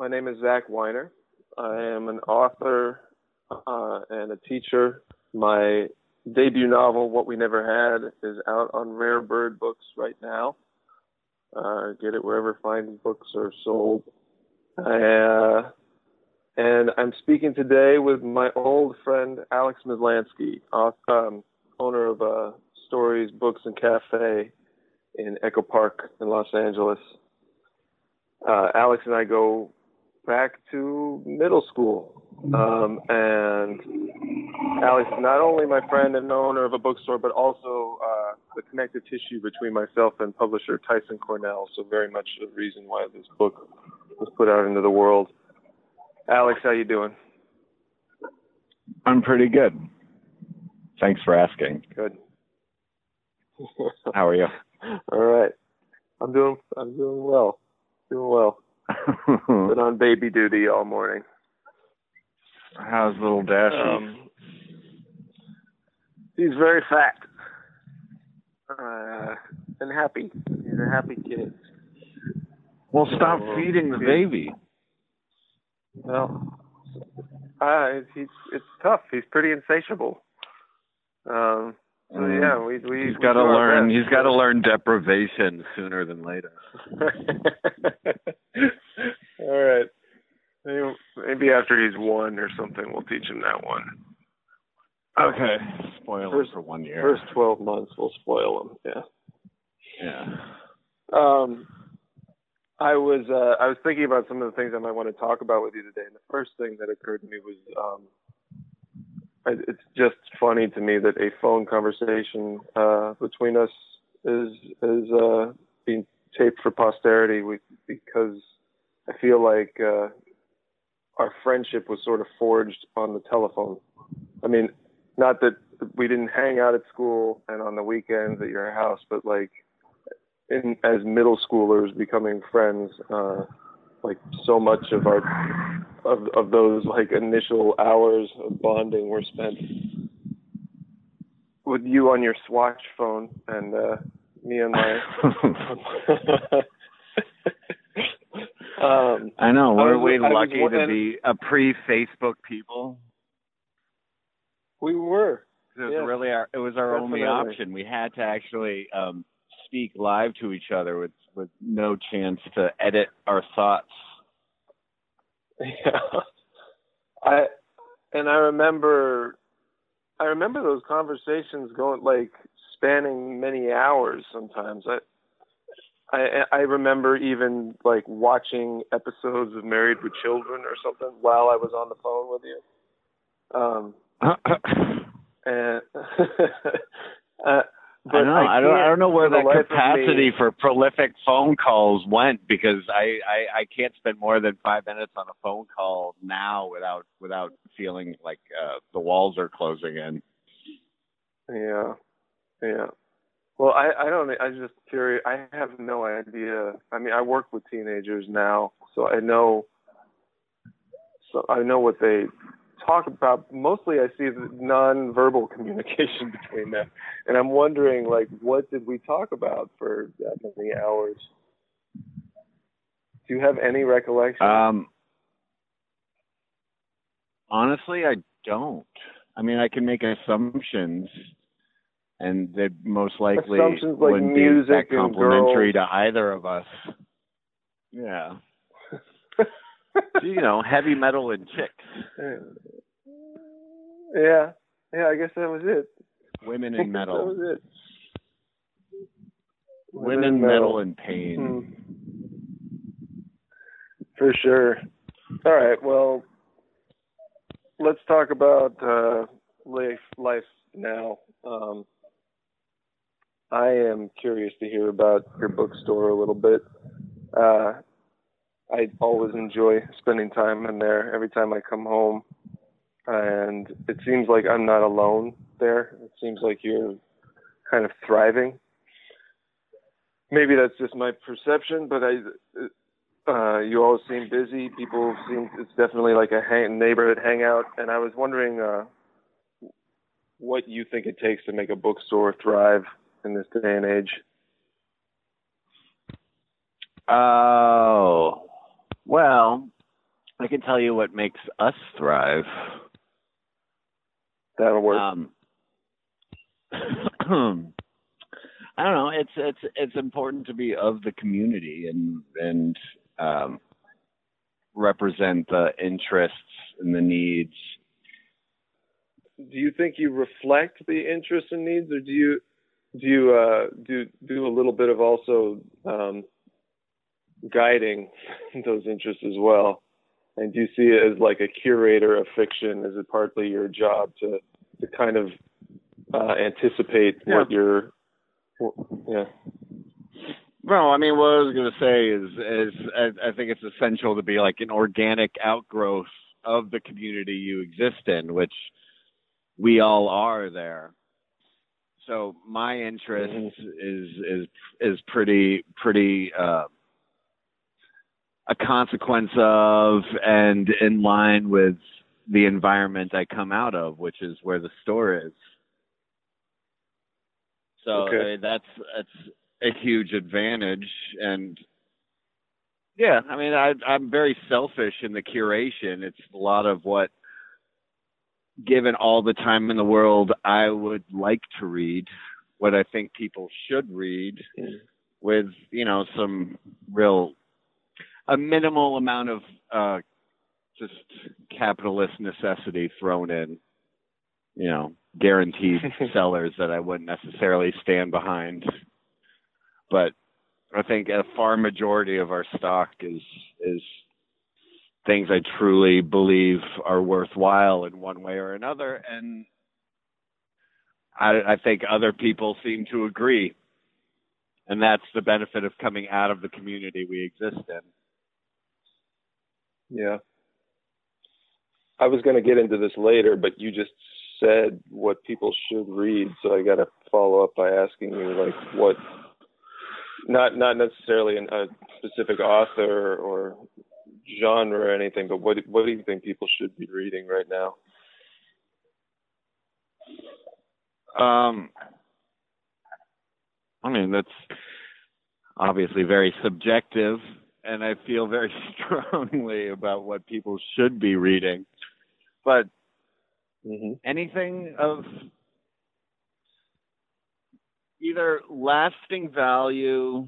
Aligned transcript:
my 0.00 0.08
name 0.08 0.28
is 0.28 0.40
Zach 0.40 0.66
Weiner. 0.70 1.12
I 1.58 1.76
am 1.82 2.08
an 2.08 2.20
author 2.20 3.02
uh, 3.50 4.00
and 4.08 4.32
a 4.32 4.36
teacher. 4.48 5.02
My 5.34 5.88
debut 6.32 6.66
novel, 6.66 7.10
What 7.10 7.26
We 7.26 7.36
Never 7.36 7.62
Had, 7.62 8.10
is 8.26 8.38
out 8.48 8.70
on 8.72 8.88
Rare 8.88 9.20
Bird 9.20 9.60
Books 9.60 9.84
right 9.98 10.16
now. 10.22 10.56
Uh, 11.54 11.92
get 12.00 12.14
it 12.14 12.24
wherever 12.24 12.58
fine 12.62 12.98
books 13.04 13.26
are 13.36 13.52
sold. 13.62 14.02
Uh, 14.78 15.68
and 16.56 16.90
I'm 16.96 17.12
speaking 17.18 17.54
today 17.54 17.98
with 17.98 18.22
my 18.22 18.48
old 18.56 18.96
friend 19.04 19.40
Alex 19.52 19.80
Maslansky, 19.84 20.62
um, 20.72 21.44
owner 21.78 22.06
of 22.06 22.22
uh, 22.22 22.52
Stories, 22.86 23.30
Books, 23.32 23.60
and 23.66 23.78
Cafe 23.78 24.50
in 25.16 25.36
Echo 25.42 25.60
Park 25.60 26.12
in 26.22 26.30
Los 26.30 26.46
Angeles. 26.54 26.98
Uh, 28.48 28.68
Alex 28.74 29.02
and 29.04 29.14
I 29.14 29.24
go 29.24 29.74
back 30.26 30.52
to 30.70 31.22
middle 31.26 31.64
school. 31.70 32.22
Um, 32.54 33.00
and 33.08 33.80
Alex 34.82 35.08
is 35.12 35.18
not 35.20 35.40
only 35.40 35.66
my 35.66 35.86
friend 35.88 36.16
and 36.16 36.30
owner 36.32 36.64
of 36.64 36.72
a 36.72 36.78
bookstore, 36.78 37.18
but 37.18 37.32
also 37.32 37.98
uh, 38.02 38.32
the 38.56 38.62
connective 38.62 39.02
tissue 39.04 39.40
between 39.42 39.74
myself 39.74 40.14
and 40.20 40.34
publisher 40.34 40.80
Tyson 40.88 41.18
Cornell. 41.18 41.68
So 41.76 41.84
very 41.84 42.10
much 42.10 42.28
the 42.40 42.48
reason 42.54 42.84
why 42.86 43.06
this 43.12 43.26
book 43.38 43.68
was 44.18 44.30
put 44.36 44.48
out 44.48 44.66
into 44.66 44.80
the 44.80 44.90
world. 44.90 45.28
Alex, 46.30 46.60
how 46.62 46.70
you 46.70 46.84
doing? 46.84 47.14
I'm 49.04 49.22
pretty 49.22 49.48
good. 49.48 49.78
Thanks 50.98 51.20
for 51.24 51.34
asking. 51.34 51.84
Good. 51.94 52.16
how 54.14 54.26
are 54.26 54.34
you? 54.34 54.46
All 55.12 55.18
right. 55.18 55.52
I'm 56.20 56.32
doing 56.32 56.56
I'm 56.76 56.96
doing 56.96 57.24
well. 57.24 57.60
Doing 58.10 58.28
well. 58.28 58.58
Been 59.26 59.78
on 59.78 59.98
baby 59.98 60.30
duty 60.30 60.68
all 60.68 60.84
morning. 60.84 61.22
How's 62.76 63.14
little 63.20 63.42
Dashy? 63.42 63.76
Um, 63.76 64.28
he's 66.36 66.54
very 66.58 66.82
fat 66.88 67.16
uh, 68.78 69.34
and 69.80 69.92
happy. 69.92 70.30
He's 70.48 70.78
a 70.78 70.90
happy 70.90 71.16
kid. 71.16 71.52
Well, 72.92 73.08
stop 73.16 73.40
so, 73.40 73.56
feeding 73.56 73.90
the 73.90 73.98
baby. 73.98 74.52
Well, 75.94 76.58
uh, 77.60 78.00
he's 78.14 78.26
it's 78.52 78.64
tough. 78.82 79.02
He's 79.10 79.22
pretty 79.30 79.52
insatiable. 79.52 80.22
Um, 81.28 81.74
so 82.12 82.18
mm. 82.18 82.40
yeah, 82.40 82.58
we 82.58 82.78
we 82.78 83.08
he's 83.08 83.16
got 83.16 83.34
to 83.34 83.44
learn. 83.44 83.88
He's 83.88 84.08
got 84.10 84.22
to 84.22 84.32
learn 84.32 84.62
deprivation 84.62 85.64
sooner 85.76 86.04
than 86.04 86.22
later. 86.22 86.52
All 89.40 89.48
right. 89.48 89.86
Maybe, 90.64 90.94
maybe 91.16 91.50
after 91.50 91.82
he's 91.82 91.96
one 91.96 92.38
or 92.38 92.48
something, 92.58 92.84
we'll 92.92 93.02
teach 93.02 93.26
him 93.28 93.42
that 93.42 93.64
one. 93.64 93.84
Okay. 95.20 95.56
Spoil 96.02 96.30
first, 96.30 96.48
him 96.48 96.54
for 96.54 96.60
one 96.60 96.84
year. 96.84 97.00
First 97.00 97.22
twelve 97.32 97.60
months, 97.60 97.92
we'll 97.96 98.12
spoil 98.20 98.60
him. 98.60 98.76
Yeah. 98.84 99.02
Yeah. 100.02 100.24
Um, 101.12 101.66
I 102.80 102.94
was 102.94 103.26
uh, 103.28 103.62
I 103.62 103.68
was 103.68 103.76
thinking 103.84 104.04
about 104.04 104.26
some 104.26 104.42
of 104.42 104.50
the 104.50 104.56
things 104.56 104.72
I 104.74 104.78
might 104.78 104.92
want 104.92 105.08
to 105.08 105.20
talk 105.20 105.42
about 105.42 105.62
with 105.62 105.74
you 105.74 105.82
today, 105.82 106.06
and 106.06 106.14
the 106.14 106.26
first 106.30 106.50
thing 106.58 106.76
that 106.80 106.90
occurred 106.90 107.20
to 107.20 107.28
me 107.28 107.36
was 107.44 107.56
um, 107.78 108.02
it's 109.46 109.82
just 109.96 110.16
funny 110.38 110.68
to 110.68 110.80
me 110.80 110.98
that 110.98 111.16
a 111.16 111.30
phone 111.40 111.66
conversation 111.66 112.60
uh, 112.76 113.14
between 113.14 113.56
us 113.56 113.70
is 114.24 114.48
is 114.82 115.10
uh, 115.12 115.52
being 115.86 116.06
taped 116.36 116.60
for 116.62 116.70
posterity 116.70 117.42
we, 117.42 117.58
because 117.86 118.38
I 119.08 119.12
feel 119.18 119.42
like 119.42 119.76
uh, 119.80 120.08
our 121.16 121.32
friendship 121.42 121.88
was 121.88 122.00
sort 122.04 122.20
of 122.20 122.26
forged 122.38 122.86
on 122.96 123.14
the 123.14 123.20
telephone. 123.20 123.78
I 124.44 124.48
mean, 124.48 124.68
not 125.16 125.40
that 125.40 125.56
we 125.96 126.08
didn't 126.08 126.28
hang 126.28 126.58
out 126.58 126.74
at 126.74 126.82
school 126.92 127.42
and 127.48 127.62
on 127.62 127.76
the 127.76 127.82
weekends 127.82 128.40
at 128.42 128.48
your 128.48 128.70
house, 128.72 129.00
but 129.08 129.24
like 129.24 129.50
in 130.48 130.76
as 130.84 131.04
middle 131.04 131.38
schoolers 131.38 131.96
becoming 131.96 132.42
friends, 132.50 132.90
uh, 133.10 133.44
like 134.02 134.18
so 134.44 134.58
much 134.58 134.84
of 134.92 135.06
our 135.06 135.86
of 136.04 136.28
of 136.36 136.50
those 136.50 136.84
like 136.84 137.12
initial 137.12 137.74
hours 137.78 138.30
of 138.44 138.60
bonding 138.60 139.08
were 139.08 139.22
spent 139.22 139.58
with 141.70 141.82
you 141.84 142.10
on 142.10 142.22
your 142.22 142.34
Swatch 142.46 142.80
phone 142.98 143.28
and 143.48 143.74
uh, 143.74 143.96
me 144.44 144.60
on 144.60 144.72
my. 144.72 144.98
um, 148.82 149.30
I 149.38 149.52
know. 149.52 149.74
Were 149.74 149.98
we 149.98 150.18
lucky 150.18 150.60
was, 150.60 150.72
to 150.72 150.86
be 150.86 151.18
a 151.24 151.34
pre-Facebook 151.34 152.34
people? 152.46 152.98
We 154.80 154.96
were. 154.96 155.46
It 155.76 155.82
was 155.82 156.04
really 156.06 156.28
our. 156.28 156.48
It 156.52 156.58
was 156.58 156.76
our 156.76 156.98
Definitely. 156.98 157.22
only 157.22 157.50
option. 157.50 157.72
We 157.72 157.84
had 157.84 158.14
to 158.14 158.22
actually 158.22 158.88
um, 158.92 159.24
speak 159.70 159.92
live 159.94 160.34
to 160.40 160.52
each 160.52 160.70
other 160.74 160.98
with 160.98 161.12
with 161.34 161.48
no 161.60 161.96
chance 162.10 162.40
to 162.56 162.70
edit 162.80 163.08
our 163.26 163.42
thoughts. 163.54 163.88
Yeah. 165.62 166.20
I 167.22 167.44
and 168.14 168.26
I 168.26 168.36
remember 168.36 169.36
I 170.18 170.24
remember 170.24 170.62
those 170.62 170.80
conversations 170.88 171.70
going 171.76 172.02
like 172.02 172.30
spanning 172.74 173.40
many 173.40 173.70
hours 173.70 174.24
sometimes. 174.32 174.84
I 174.88 174.98
I 176.16 176.44
I 176.50 176.58
remember 176.60 177.14
even 177.18 177.74
like 177.84 178.08
watching 178.08 178.84
episodes 178.90 179.54
of 179.54 179.64
Married 179.64 179.98
with 180.02 180.14
Children 180.22 180.62
or 180.62 180.76
something 180.82 181.14
while 181.20 181.50
I 181.50 181.56
was 181.56 181.72
on 181.76 181.90
the 181.90 181.94
phone 182.02 182.30
with 182.32 182.42
you. 182.42 183.60
Um 183.60 183.94
and 185.44 185.82
uh, 187.46 187.62
but 188.04 188.16
I 188.16 188.24
know. 188.24 188.32
I, 188.32 188.56
I, 188.56 188.60
don't. 188.60 188.76
I 188.76 188.86
don't 188.86 188.98
know 188.98 189.10
where 189.10 189.28
that 189.28 189.44
capacity 189.44 190.32
for 190.36 190.50
prolific 190.52 191.12
phone 191.26 191.56
calls 191.56 192.04
went 192.06 192.46
because 192.48 192.82
I, 192.88 193.18
I 193.28 193.60
I 193.60 193.64
can't 193.76 193.94
spend 193.96 194.18
more 194.18 194.40
than 194.40 194.56
five 194.62 194.86
minutes 194.86 195.12
on 195.16 195.26
a 195.28 195.34
phone 195.42 195.66
call 195.76 196.14
now 196.22 196.70
without 196.72 197.04
without 197.20 197.52
feeling 197.76 198.16
like 198.24 198.40
uh, 198.58 198.78
the 198.94 199.00
walls 199.00 199.36
are 199.36 199.50
closing 199.50 199.96
in. 199.96 200.22
Yeah, 201.50 201.94
yeah. 202.62 202.86
Well, 203.58 203.72
I 203.72 203.90
I 203.98 204.08
don't. 204.08 204.30
I'm 204.40 204.56
just 204.58 204.74
curious. 204.88 205.22
I 205.26 205.44
have 205.52 205.78
no 205.78 206.06
idea. 206.06 206.72
I 206.90 206.98
mean, 206.98 207.12
I 207.12 207.20
work 207.20 207.52
with 207.52 207.64
teenagers 207.70 208.24
now, 208.28 208.72
so 208.94 209.08
I 209.08 209.20
know. 209.20 209.66
So 211.32 211.44
I 211.50 211.62
know 211.62 211.80
what 211.80 212.00
they 212.00 212.24
talk 212.86 213.06
about 213.06 213.52
mostly 213.52 213.96
I 213.98 214.08
see 214.18 214.28
the 214.30 214.48
non-verbal 214.52 215.46
communication 215.54 216.32
between 216.32 216.70
them, 216.70 216.90
and 217.26 217.36
I'm 217.36 217.50
wondering 217.50 218.08
like 218.08 218.28
what 218.40 218.70
did 218.70 218.86
we 218.86 218.98
talk 218.98 219.32
about 219.32 219.70
for 219.78 220.10
that 220.18 220.36
many 220.56 220.72
hours? 220.74 221.16
Do 221.94 223.34
you 223.34 223.40
have 223.40 223.58
any 223.58 223.84
recollection? 223.84 224.44
Um, 224.44 224.88
honestly, 227.50 228.04
I 228.04 228.16
don't. 228.44 228.86
I 229.36 229.42
mean, 229.42 229.58
I 229.58 229.68
can 229.68 229.86
make 229.86 230.02
assumptions, 230.02 231.08
and 232.18 232.52
they 232.54 232.68
most 232.82 233.14
likely 233.20 233.58
assumptions 233.58 233.96
wouldn't 233.98 234.26
like 234.26 234.34
be 234.34 234.72
that 234.72 234.84
complimentary 234.90 235.72
to 235.72 235.86
either 235.90 236.32
of 236.32 236.44
us. 236.44 236.66
Yeah. 237.92 238.36
you 240.22 240.40
know, 240.40 240.62
heavy 240.62 240.94
metal 240.94 241.30
and 241.30 241.46
chicks. 241.48 241.84
Yeah, 244.14 244.52
yeah. 244.92 245.06
I 245.06 245.16
guess 245.16 245.30
that 245.36 245.48
was 245.48 245.62
it. 245.64 245.88
Women 246.44 246.74
in 246.80 246.92
metal. 246.92 247.18
that 247.18 247.24
was 247.26 247.56
it. 247.56 247.62
Women, 249.92 250.20
Women 250.20 250.40
metal. 250.40 250.54
metal 250.54 250.78
and 250.78 250.96
pain. 250.96 251.66
Hmm. 251.74 253.20
For 254.16 254.32
sure. 254.42 254.78
All 255.44 255.52
right. 255.54 255.82
Well, 255.82 256.22
let's 257.78 257.98
talk 258.06 258.30
about 258.30 258.76
uh, 258.82 259.26
life, 259.64 259.98
life 260.18 260.44
now. 260.74 261.18
Um, 261.44 261.84
I 263.50 263.68
am 263.68 264.10
curious 264.20 264.52
to 264.60 264.68
hear 264.68 264.88
about 264.88 265.26
your 265.40 265.48
bookstore 265.48 266.10
a 266.10 266.14
little 266.14 266.34
bit. 266.34 266.60
Uh, 267.36 267.72
I 268.72 268.88
always 269.00 269.34
enjoy 269.34 269.80
spending 269.98 270.30
time 270.30 270.66
in 270.66 270.78
there. 270.78 271.14
Every 271.14 271.28
time 271.28 271.52
I 271.52 271.60
come 271.60 271.84
home, 271.84 272.22
and 273.06 273.68
it 273.88 273.98
seems 274.04 274.28
like 274.28 274.44
I'm 274.46 274.64
not 274.64 274.82
alone 274.82 275.34
there. 275.58 275.96
It 276.02 276.12
seems 276.20 276.40
like 276.42 276.60
you're 276.62 276.94
kind 277.70 277.84
of 277.84 277.90
thriving. 278.06 278.58
Maybe 280.30 280.54
that's 280.54 280.78
just 280.78 280.94
my 280.94 281.10
perception, 281.10 281.88
but 281.88 282.02
I, 282.04 282.18
uh, 283.28 283.58
you 283.60 283.82
always 283.82 284.02
seem 284.08 284.28
busy. 284.30 284.70
People 284.78 285.16
seem 285.28 285.50
it's 285.58 285.70
definitely 285.76 286.14
like 286.14 286.30
a 286.30 286.40
hang, 286.40 286.78
neighborhood 286.78 287.18
hangout, 287.22 287.64
and 287.78 287.90
I 287.90 287.98
was 287.98 288.12
wondering 288.16 288.60
uh, 288.60 288.84
what 290.38 290.68
you 290.68 290.84
think 290.88 291.06
it 291.06 291.18
takes 291.18 291.44
to 291.46 291.52
make 291.52 291.70
a 291.70 291.76
bookstore 291.76 292.34
thrive 292.40 292.84
in 293.24 293.34
this 293.34 293.46
day 293.52 293.76
and 293.76 293.84
age. 293.84 294.10
Oh, 297.08 298.49
well, 299.10 299.68
I 300.38 300.46
can 300.46 300.60
tell 300.60 300.78
you 300.78 300.94
what 300.94 301.12
makes 301.12 301.40
us 301.58 301.74
thrive. 301.98 302.44
That'll 304.56 304.80
work. 304.80 305.00
Um, 305.00 305.30
I 306.72 306.78
don't 308.84 308.94
know. 308.94 309.10
It's 309.12 309.32
it's 309.36 309.58
it's 309.74 309.96
important 309.96 310.46
to 310.46 310.54
be 310.54 310.76
of 310.76 311.02
the 311.02 311.10
community 311.12 311.90
and 311.90 312.22
and 312.36 312.76
um, 313.18 313.58
represent 314.74 315.48
the 315.48 315.70
interests 315.84 316.36
and 316.78 316.94
the 316.94 317.00
needs. 317.00 317.54
Do 319.38 319.58
you 319.58 319.72
think 319.76 319.96
you 319.98 320.12
reflect 320.12 320.86
the 320.86 321.12
interests 321.12 321.50
and 321.50 321.64
needs, 321.64 321.90
or 321.90 321.98
do 321.98 322.12
you 322.12 322.40
do 322.96 323.08
you 323.08 323.34
uh, 323.34 323.66
do 323.84 324.06
do 324.24 324.46
a 324.46 324.54
little 324.54 324.72
bit 324.72 324.88
of 324.88 325.00
also 325.00 325.58
um, 325.84 326.22
guiding 327.52 328.10
those 328.64 328.82
interests 328.86 329.22
as 329.24 329.34
well? 329.36 329.82
And 330.36 330.52
do 330.52 330.60
you 330.60 330.68
see 330.76 330.82
it 330.82 331.12
as 331.12 331.18
like 331.18 331.40
a 331.40 331.48
curator 331.48 332.16
of 332.16 332.26
fiction? 332.36 332.84
Is 332.84 332.96
it 332.96 333.08
partly 333.08 333.48
your 333.48 333.68
job 333.68 334.12
to 334.20 334.38
to 334.80 334.86
kind 334.96 335.16
of 335.16 335.28
uh, 336.14 336.34
anticipate 336.34 337.16
yeah. 337.26 337.38
what 337.38 337.50
you're 337.50 337.92
yeah. 339.08 339.24
Well, 340.62 340.90
I 340.90 340.98
mean, 340.98 341.16
what 341.16 341.26
I 341.26 341.38
was 341.40 341.54
going 341.54 341.70
to 341.70 341.80
say 341.80 342.08
is, 342.10 342.72
is 342.72 342.90
I, 342.94 343.28
I 343.28 343.32
think 343.32 343.50
it's 343.50 343.74
essential 343.74 344.16
to 344.16 344.22
be 344.22 344.38
like 344.38 344.56
an 344.58 344.70
organic 344.70 345.32
outgrowth 345.42 346.06
of 346.44 346.70
the 346.70 346.80
community 346.80 347.32
you 347.32 347.62
exist 347.62 348.06
in, 348.06 348.34
which 348.34 348.52
we 349.58 349.80
all 349.80 350.08
are 350.08 350.50
there. 350.50 350.92
So 352.06 352.34
my 352.46 352.78
interest 352.80 353.32
mm-hmm. 353.32 353.68
is 353.80 354.08
is 354.28 354.48
is 354.80 355.00
pretty 355.06 355.64
pretty 355.76 356.32
uh, 356.38 356.64
a 358.50 358.54
consequence 358.54 359.30
of 359.36 360.02
and 360.24 360.68
in 360.80 361.02
line 361.02 361.48
with 361.48 361.76
the 362.28 362.44
environment 362.44 363.14
I 363.14 363.24
come 363.24 363.52
out 363.52 363.74
of, 363.74 363.98
which 363.98 364.20
is 364.20 364.36
where 364.42 364.58
the 364.58 364.70
store 364.82 365.14
is. 365.16 365.32
So 367.84 367.92
okay. 368.08 368.36
That's 368.40 368.64
that's 368.94 369.08
a 369.62 369.78
huge 369.80 370.12
advantage, 370.12 370.88
and 371.18 371.58
yeah, 373.00 373.20
I 373.30 373.36
mean, 373.36 373.54
I, 373.54 373.72
I'm 373.86 374.10
very 374.10 374.36
selfish 374.50 374.94
in 375.02 375.14
the 375.14 375.22
curation. 375.22 376.02
It's 376.02 376.20
a 376.34 376.36
lot 376.36 376.66
of 376.66 376.84
what, 376.84 377.10
given 378.66 378.94
all 378.94 379.22
the 379.22 379.32
time 379.32 379.70
in 379.70 379.78
the 379.78 379.84
world, 379.84 380.32
I 380.44 380.68
would 380.68 381.04
like 381.10 381.40
to 381.58 381.66
read, 381.66 382.08
what 382.58 382.74
I 382.74 382.82
think 382.82 383.14
people 383.14 383.48
should 383.66 383.88
read, 383.90 384.38
with 385.22 385.46
you 385.70 385.86
know 385.86 386.04
some 386.14 386.58
real, 386.92 387.32
a 388.28 388.36
minimal 388.36 388.96
amount 388.96 389.30
of 389.30 389.40
uh, 389.72 389.98
just 390.78 390.92
capitalist 391.56 392.14
necessity 392.20 392.90
thrown 392.98 393.30
in, 393.30 393.58
you 394.54 394.68
know, 394.68 394.92
guaranteed 395.18 395.80
sellers 396.12 396.52
that 396.58 396.70
I 396.70 396.80
wouldn't 396.80 397.08
necessarily 397.08 397.72
stand 397.82 398.10
behind. 398.10 398.64
But 399.90 400.12
I 400.74 400.82
think 400.82 401.08
a 401.08 401.24
far 401.36 401.56
majority 401.56 402.18
of 402.18 402.30
our 402.30 402.44
stock 402.56 402.90
is 403.00 403.20
is 403.60 403.82
things 405.06 405.28
I 405.30 405.40
truly 405.58 406.00
believe 406.00 406.58
are 406.84 407.02
worthwhile 407.02 407.84
in 407.84 408.00
one 408.00 408.22
way 408.22 408.34
or 408.34 408.54
another, 408.54 409.02
and 409.10 409.46
I, 411.18 411.40
I 411.52 411.56
think 411.56 411.82
other 411.88 412.12
people 412.12 412.56
seem 412.62 412.86
to 412.92 413.06
agree, 413.06 413.54
and 414.68 414.80
that's 414.82 415.02
the 415.14 415.22
benefit 415.22 415.64
of 415.64 415.72
coming 415.80 416.08
out 416.10 416.30
of 416.30 416.40
the 416.40 416.48
community 416.48 417.06
we 417.08 417.24
exist 417.24 417.64
in. 417.68 417.80
Yeah. 419.90 420.18
I 421.98 422.06
was 422.06 422.22
going 422.22 422.36
to 422.36 422.42
get 422.42 422.56
into 422.56 422.78
this 422.78 422.92
later, 422.96 423.36
but 423.36 423.58
you 423.58 423.70
just 423.70 423.90
said 424.42 424.80
what 424.88 425.22
people 425.24 425.52
should 425.70 425.86
read, 425.88 426.28
so 426.42 426.54
I 426.54 426.62
got 426.62 426.76
to 426.76 426.86
follow 427.10 427.44
up 427.44 427.50
by 427.54 427.70
asking 427.70 428.12
you 428.14 428.32
like 428.32 428.54
what 428.74 428.96
not 430.28 430.56
not 430.56 430.76
necessarily 430.76 431.36
a 431.36 431.66
specific 431.98 432.40
author 432.40 433.16
or 433.16 433.56
genre 434.40 434.78
or 434.78 434.94
anything, 434.94 435.28
but 435.28 435.38
what 435.38 435.58
what 435.66 435.84
do 435.84 435.92
you 435.92 436.02
think 436.04 436.22
people 436.22 436.48
should 436.58 436.76
be 436.76 436.88
reading 436.92 437.26
right 437.26 437.46
now? 437.50 437.74
Um, 441.22 441.70
I 443.84 443.90
mean 443.90 444.10
that's 444.10 444.28
obviously 445.56 446.04
very 446.04 446.34
subjective, 446.42 447.18
and 447.64 447.84
I 447.84 447.94
feel 448.06 448.26
very 448.26 448.52
strongly 448.74 449.68
about 449.68 450.04
what 450.04 450.26
people 450.26 450.58
should 450.76 450.98
be 450.98 451.16
reading. 451.16 451.66
But 452.44 452.66
Mm-hmm. 453.66 453.92
Anything 454.04 454.74
of 454.78 455.04
either 458.00 458.40
lasting 458.48 459.30
value, 459.30 460.26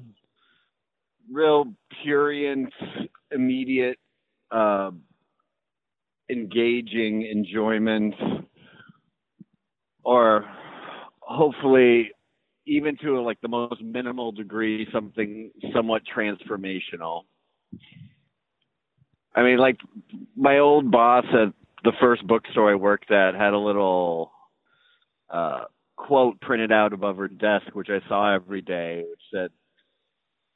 real 1.31 1.73
purient, 2.03 2.71
immediate, 3.31 3.97
uh, 4.51 4.91
engaging 6.29 7.23
enjoyment, 7.23 8.13
or 10.03 10.45
hopefully 11.19 12.11
even 12.65 12.97
to 12.97 13.21
like 13.21 13.39
the 13.41 13.47
most 13.47 13.81
minimal 13.81 14.31
degree 14.31 14.87
something 14.91 15.51
somewhat 15.73 16.03
transformational. 16.15 17.23
I 19.35 19.43
mean, 19.43 19.57
like 19.57 19.77
my 20.35 20.59
old 20.59 20.91
boss 20.91 21.25
at 21.33 21.53
the 21.83 21.93
first 21.99 22.25
bookstore 22.25 22.71
I 22.71 22.75
worked 22.75 23.11
at 23.11 23.35
had 23.35 23.53
a 23.53 23.57
little 23.57 24.31
uh, 25.29 25.65
quote 25.95 26.39
printed 26.41 26.71
out 26.71 26.93
above 26.93 27.17
her 27.17 27.27
desk, 27.27 27.67
which 27.73 27.89
I 27.89 28.07
saw 28.07 28.33
every 28.33 28.61
day, 28.61 29.03
which 29.09 29.21
said, 29.33 29.51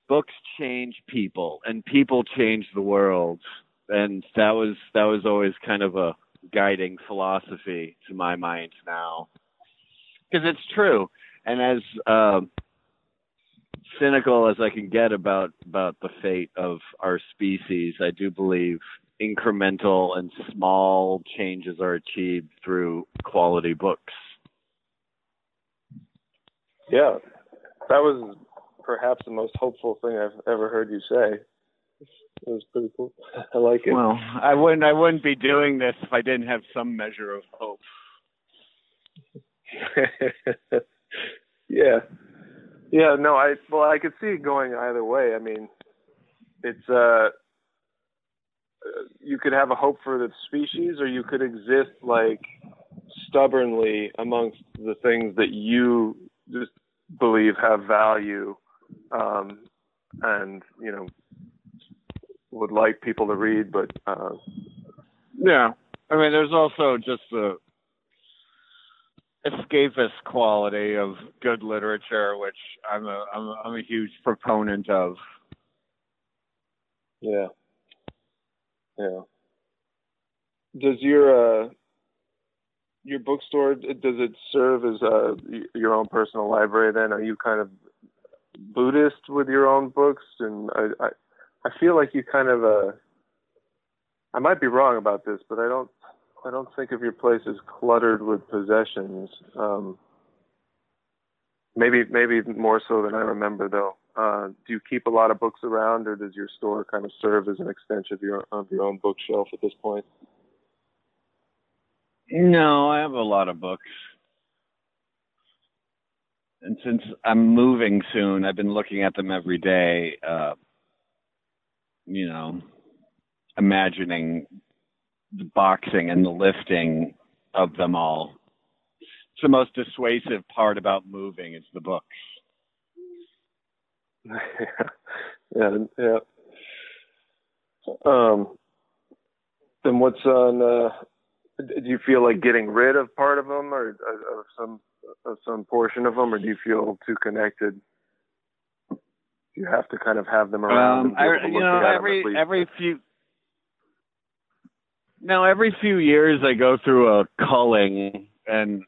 "Books 0.08 0.34
change 0.60 0.96
people, 1.08 1.60
and 1.66 1.84
people 1.84 2.24
change 2.24 2.66
the 2.74 2.82
world." 2.82 3.42
And 3.90 4.24
that 4.36 4.52
was 4.52 4.76
that 4.94 5.04
was 5.04 5.26
always 5.26 5.54
kind 5.66 5.82
of 5.82 5.96
a 5.96 6.16
guiding 6.54 6.98
philosophy 7.08 7.98
to 8.08 8.14
my 8.14 8.36
mind 8.36 8.72
now, 8.86 9.28
because 10.32 10.48
it's 10.48 10.66
true. 10.74 11.10
And 11.48 11.62
as 11.62 11.82
uh, 12.06 12.42
cynical 14.00 14.50
as 14.50 14.58
I 14.60 14.70
can 14.70 14.90
get 14.90 15.14
about 15.14 15.52
about 15.66 15.96
the 16.02 16.10
fate 16.22 16.52
of 16.58 16.80
our 17.00 17.22
species, 17.32 17.96
I 18.02 18.12
do 18.12 18.30
believe 18.30 18.80
incremental 19.22 20.18
and 20.18 20.30
small 20.52 21.24
changes 21.38 21.80
are 21.80 21.94
achieved 21.94 22.50
through 22.64 23.08
quality 23.24 23.74
books. 23.74 24.14
Yeah, 26.92 27.16
that 27.88 28.00
was 28.00 28.36
perhaps 28.84 29.22
the 29.26 29.32
most 29.32 29.54
hopeful 29.56 30.00
thing 30.02 30.18
I've 30.18 30.40
ever 30.48 30.68
heard 30.68 30.92
you 30.92 31.00
say. 31.00 31.40
It 32.02 32.50
was 32.50 32.64
pretty 32.74 32.92
cool. 32.98 33.14
I 33.54 33.58
like 33.58 33.82
it. 33.86 33.94
Well, 33.94 34.20
I 34.42 34.54
wouldn't 34.54 34.84
I 34.84 34.92
wouldn't 34.92 35.24
be 35.24 35.36
doing 35.36 35.80
this 35.80 35.96
if 36.02 36.12
I 36.12 36.22
didn't 36.22 36.48
have 36.48 36.62
some 36.74 36.98
measure 36.98 37.34
of 37.34 37.44
hope. 37.54 37.80
yeah. 41.70 42.00
Yeah, 42.92 43.16
no, 43.20 43.36
I 43.36 43.56
well 43.72 43.90
I 43.90 44.00
could 44.00 44.14
see 44.22 44.28
it 44.28 44.44
going 44.44 44.74
either 44.74 45.04
way. 45.04 45.34
I 45.36 45.40
mean, 45.40 45.68
it's 46.64 46.88
uh 46.90 47.30
you 49.20 49.38
could 49.38 49.54
have 49.54 49.72
a 49.72 49.76
hope 49.76 49.98
for 50.04 50.18
the 50.18 50.32
species, 50.48 51.00
or 51.00 51.08
you 51.08 51.24
could 51.24 51.42
exist 51.42 51.92
like 52.02 52.42
stubbornly 53.28 54.12
amongst 54.18 54.60
the 54.78 54.96
things 55.02 55.36
that 55.36 55.50
you 55.50 56.16
just 56.52 56.72
believe 57.20 57.54
have 57.62 57.84
value, 57.84 58.56
um, 59.12 59.60
and 60.22 60.64
you 60.82 60.92
know 60.92 61.08
would 62.52 62.72
like 62.72 63.02
people 63.02 63.28
to 63.28 63.36
read. 63.36 63.72
But 63.72 63.92
uh, 64.06 64.30
yeah, 65.38 65.72
I 66.10 66.16
mean, 66.16 66.32
there's 66.32 66.54
also 66.54 66.98
just 66.98 67.24
the 67.32 67.58
escapist 69.52 70.24
quality 70.26 70.96
of 70.96 71.16
good 71.42 71.64
literature, 71.64 72.38
which 72.38 72.56
I'm 72.90 73.06
a 73.06 73.26
I'm 73.34 73.48
a, 73.48 73.62
I'm 73.66 73.76
a 73.76 73.82
huge 73.82 74.12
proponent 74.24 74.90
of. 74.90 75.16
Yeah. 77.22 77.48
Yeah. 78.98 79.22
Does 80.80 80.98
your 81.00 81.66
uh, 81.66 81.70
your 83.04 83.20
bookstore 83.20 83.76
does 83.76 83.94
it 84.04 84.32
serve 84.52 84.86
as 84.86 85.02
uh, 85.02 85.36
your 85.74 85.94
own 85.94 86.08
personal 86.08 86.50
library? 86.50 86.94
Then 86.94 87.14
are 87.14 87.24
you 87.24 87.36
kind 87.36 87.62
of 87.62 87.70
Buddhist 88.58 89.30
with 89.30 89.48
your 89.48 89.68
own 89.68 89.90
books? 89.90 90.24
And 90.40 90.70
I 90.76 90.90
I, 91.00 91.08
I 91.66 91.70
feel 91.80 91.96
like 91.96 92.14
you 92.14 92.24
kind 92.24 92.50
of 92.50 92.64
uh, 92.64 92.92
I 94.34 94.40
might 94.40 94.62
be 94.62 94.68
wrong 94.68 94.98
about 94.98 95.26
this, 95.26 95.40
but 95.50 95.60
I 95.60 95.68
don't 95.68 95.90
I 96.46 96.52
don't 96.52 96.70
think 96.76 96.92
of 96.92 97.02
your 97.02 97.12
place 97.12 97.42
as 97.48 97.56
cluttered 97.68 98.22
with 98.22 98.48
possessions. 98.50 99.30
Um, 99.58 99.98
maybe 101.76 102.04
maybe 102.10 102.42
more 102.44 102.82
so 102.88 103.04
than 103.04 103.16
I 103.16 103.20
remember 103.20 103.70
though. 103.70 103.96
uh, 104.18 104.48
do 104.48 104.74
you 104.74 104.80
keep 104.90 105.06
a 105.06 105.10
lot 105.12 105.32
of 105.32 105.40
books 105.40 105.62
around, 105.64 106.08
or 106.08 106.16
does 106.16 106.36
your 106.36 106.50
store 106.58 106.84
kind 106.86 107.06
of 107.06 107.12
serve 107.22 107.48
as 107.48 107.60
an 107.60 107.70
extension 107.70 108.16
of 108.16 108.22
your 108.22 108.46
of 108.52 108.68
your 108.72 108.84
own 108.84 109.00
bookshelf 109.02 109.48
at 109.54 109.62
this 109.62 109.74
point? 109.82 110.06
No, 112.30 112.90
I 112.90 113.00
have 113.00 113.14
a 113.14 113.22
lot 113.22 113.48
of 113.48 113.60
books. 113.60 113.86
And 116.62 116.78
since 116.84 117.02
I'm 117.24 117.50
moving 117.56 118.02
soon, 118.14 118.44
I've 118.44 118.56
been 118.56 118.74
looking 118.74 119.04
at 119.04 119.16
them 119.16 119.32
every 119.32 119.60
day. 119.60 120.18
Uh, 120.28 120.54
you 122.06 122.28
know, 122.28 122.62
imagining 123.58 124.48
the 125.36 125.50
boxing 125.56 126.10
and 126.10 126.26
the 126.26 126.30
lifting 126.30 127.16
of 127.54 127.76
them 127.76 127.96
all. 127.96 128.34
It's 129.02 129.42
the 129.42 129.50
most 129.50 129.72
dissuasive 129.76 130.48
part 130.54 130.78
about 130.78 131.04
moving 131.08 131.54
is 131.54 131.64
the 131.74 131.82
books. 131.82 132.06
yeah, 135.56 135.78
yeah. 135.98 136.18
Um, 138.06 138.58
then 139.84 140.00
what's 140.00 140.26
on? 140.26 140.62
Uh, 140.62 140.90
do 141.60 141.90
you 141.90 142.00
feel 142.06 142.24
like 142.24 142.42
getting 142.42 142.68
rid 142.68 142.96
of 142.96 143.16
part 143.16 143.40
of 143.40 143.46
them, 143.46 143.74
or 143.74 143.90
of 143.90 144.46
some 144.60 144.80
of 145.26 145.38
some 145.46 145.64
portion 145.66 146.06
of 146.06 146.16
them, 146.16 146.34
or 146.34 146.40
do 146.40 146.46
you 146.46 146.58
feel 146.64 146.98
too 147.06 147.16
connected? 147.22 147.80
You 149.56 149.68
have 149.72 149.88
to 149.90 149.98
kind 149.98 150.20
of 150.20 150.28
have 150.28 150.52
them 150.52 150.66
around. 150.66 151.08
Um, 151.08 151.16
I, 151.18 151.48
you 151.48 151.60
know, 151.60 151.82
every 151.96 152.24
every 152.38 152.68
few. 152.78 153.00
No, 155.22 155.44
every 155.44 155.76
few 155.82 155.98
years 155.98 156.42
I 156.44 156.54
go 156.54 156.78
through 156.84 157.20
a 157.20 157.28
culling, 157.40 158.28
and 158.46 158.84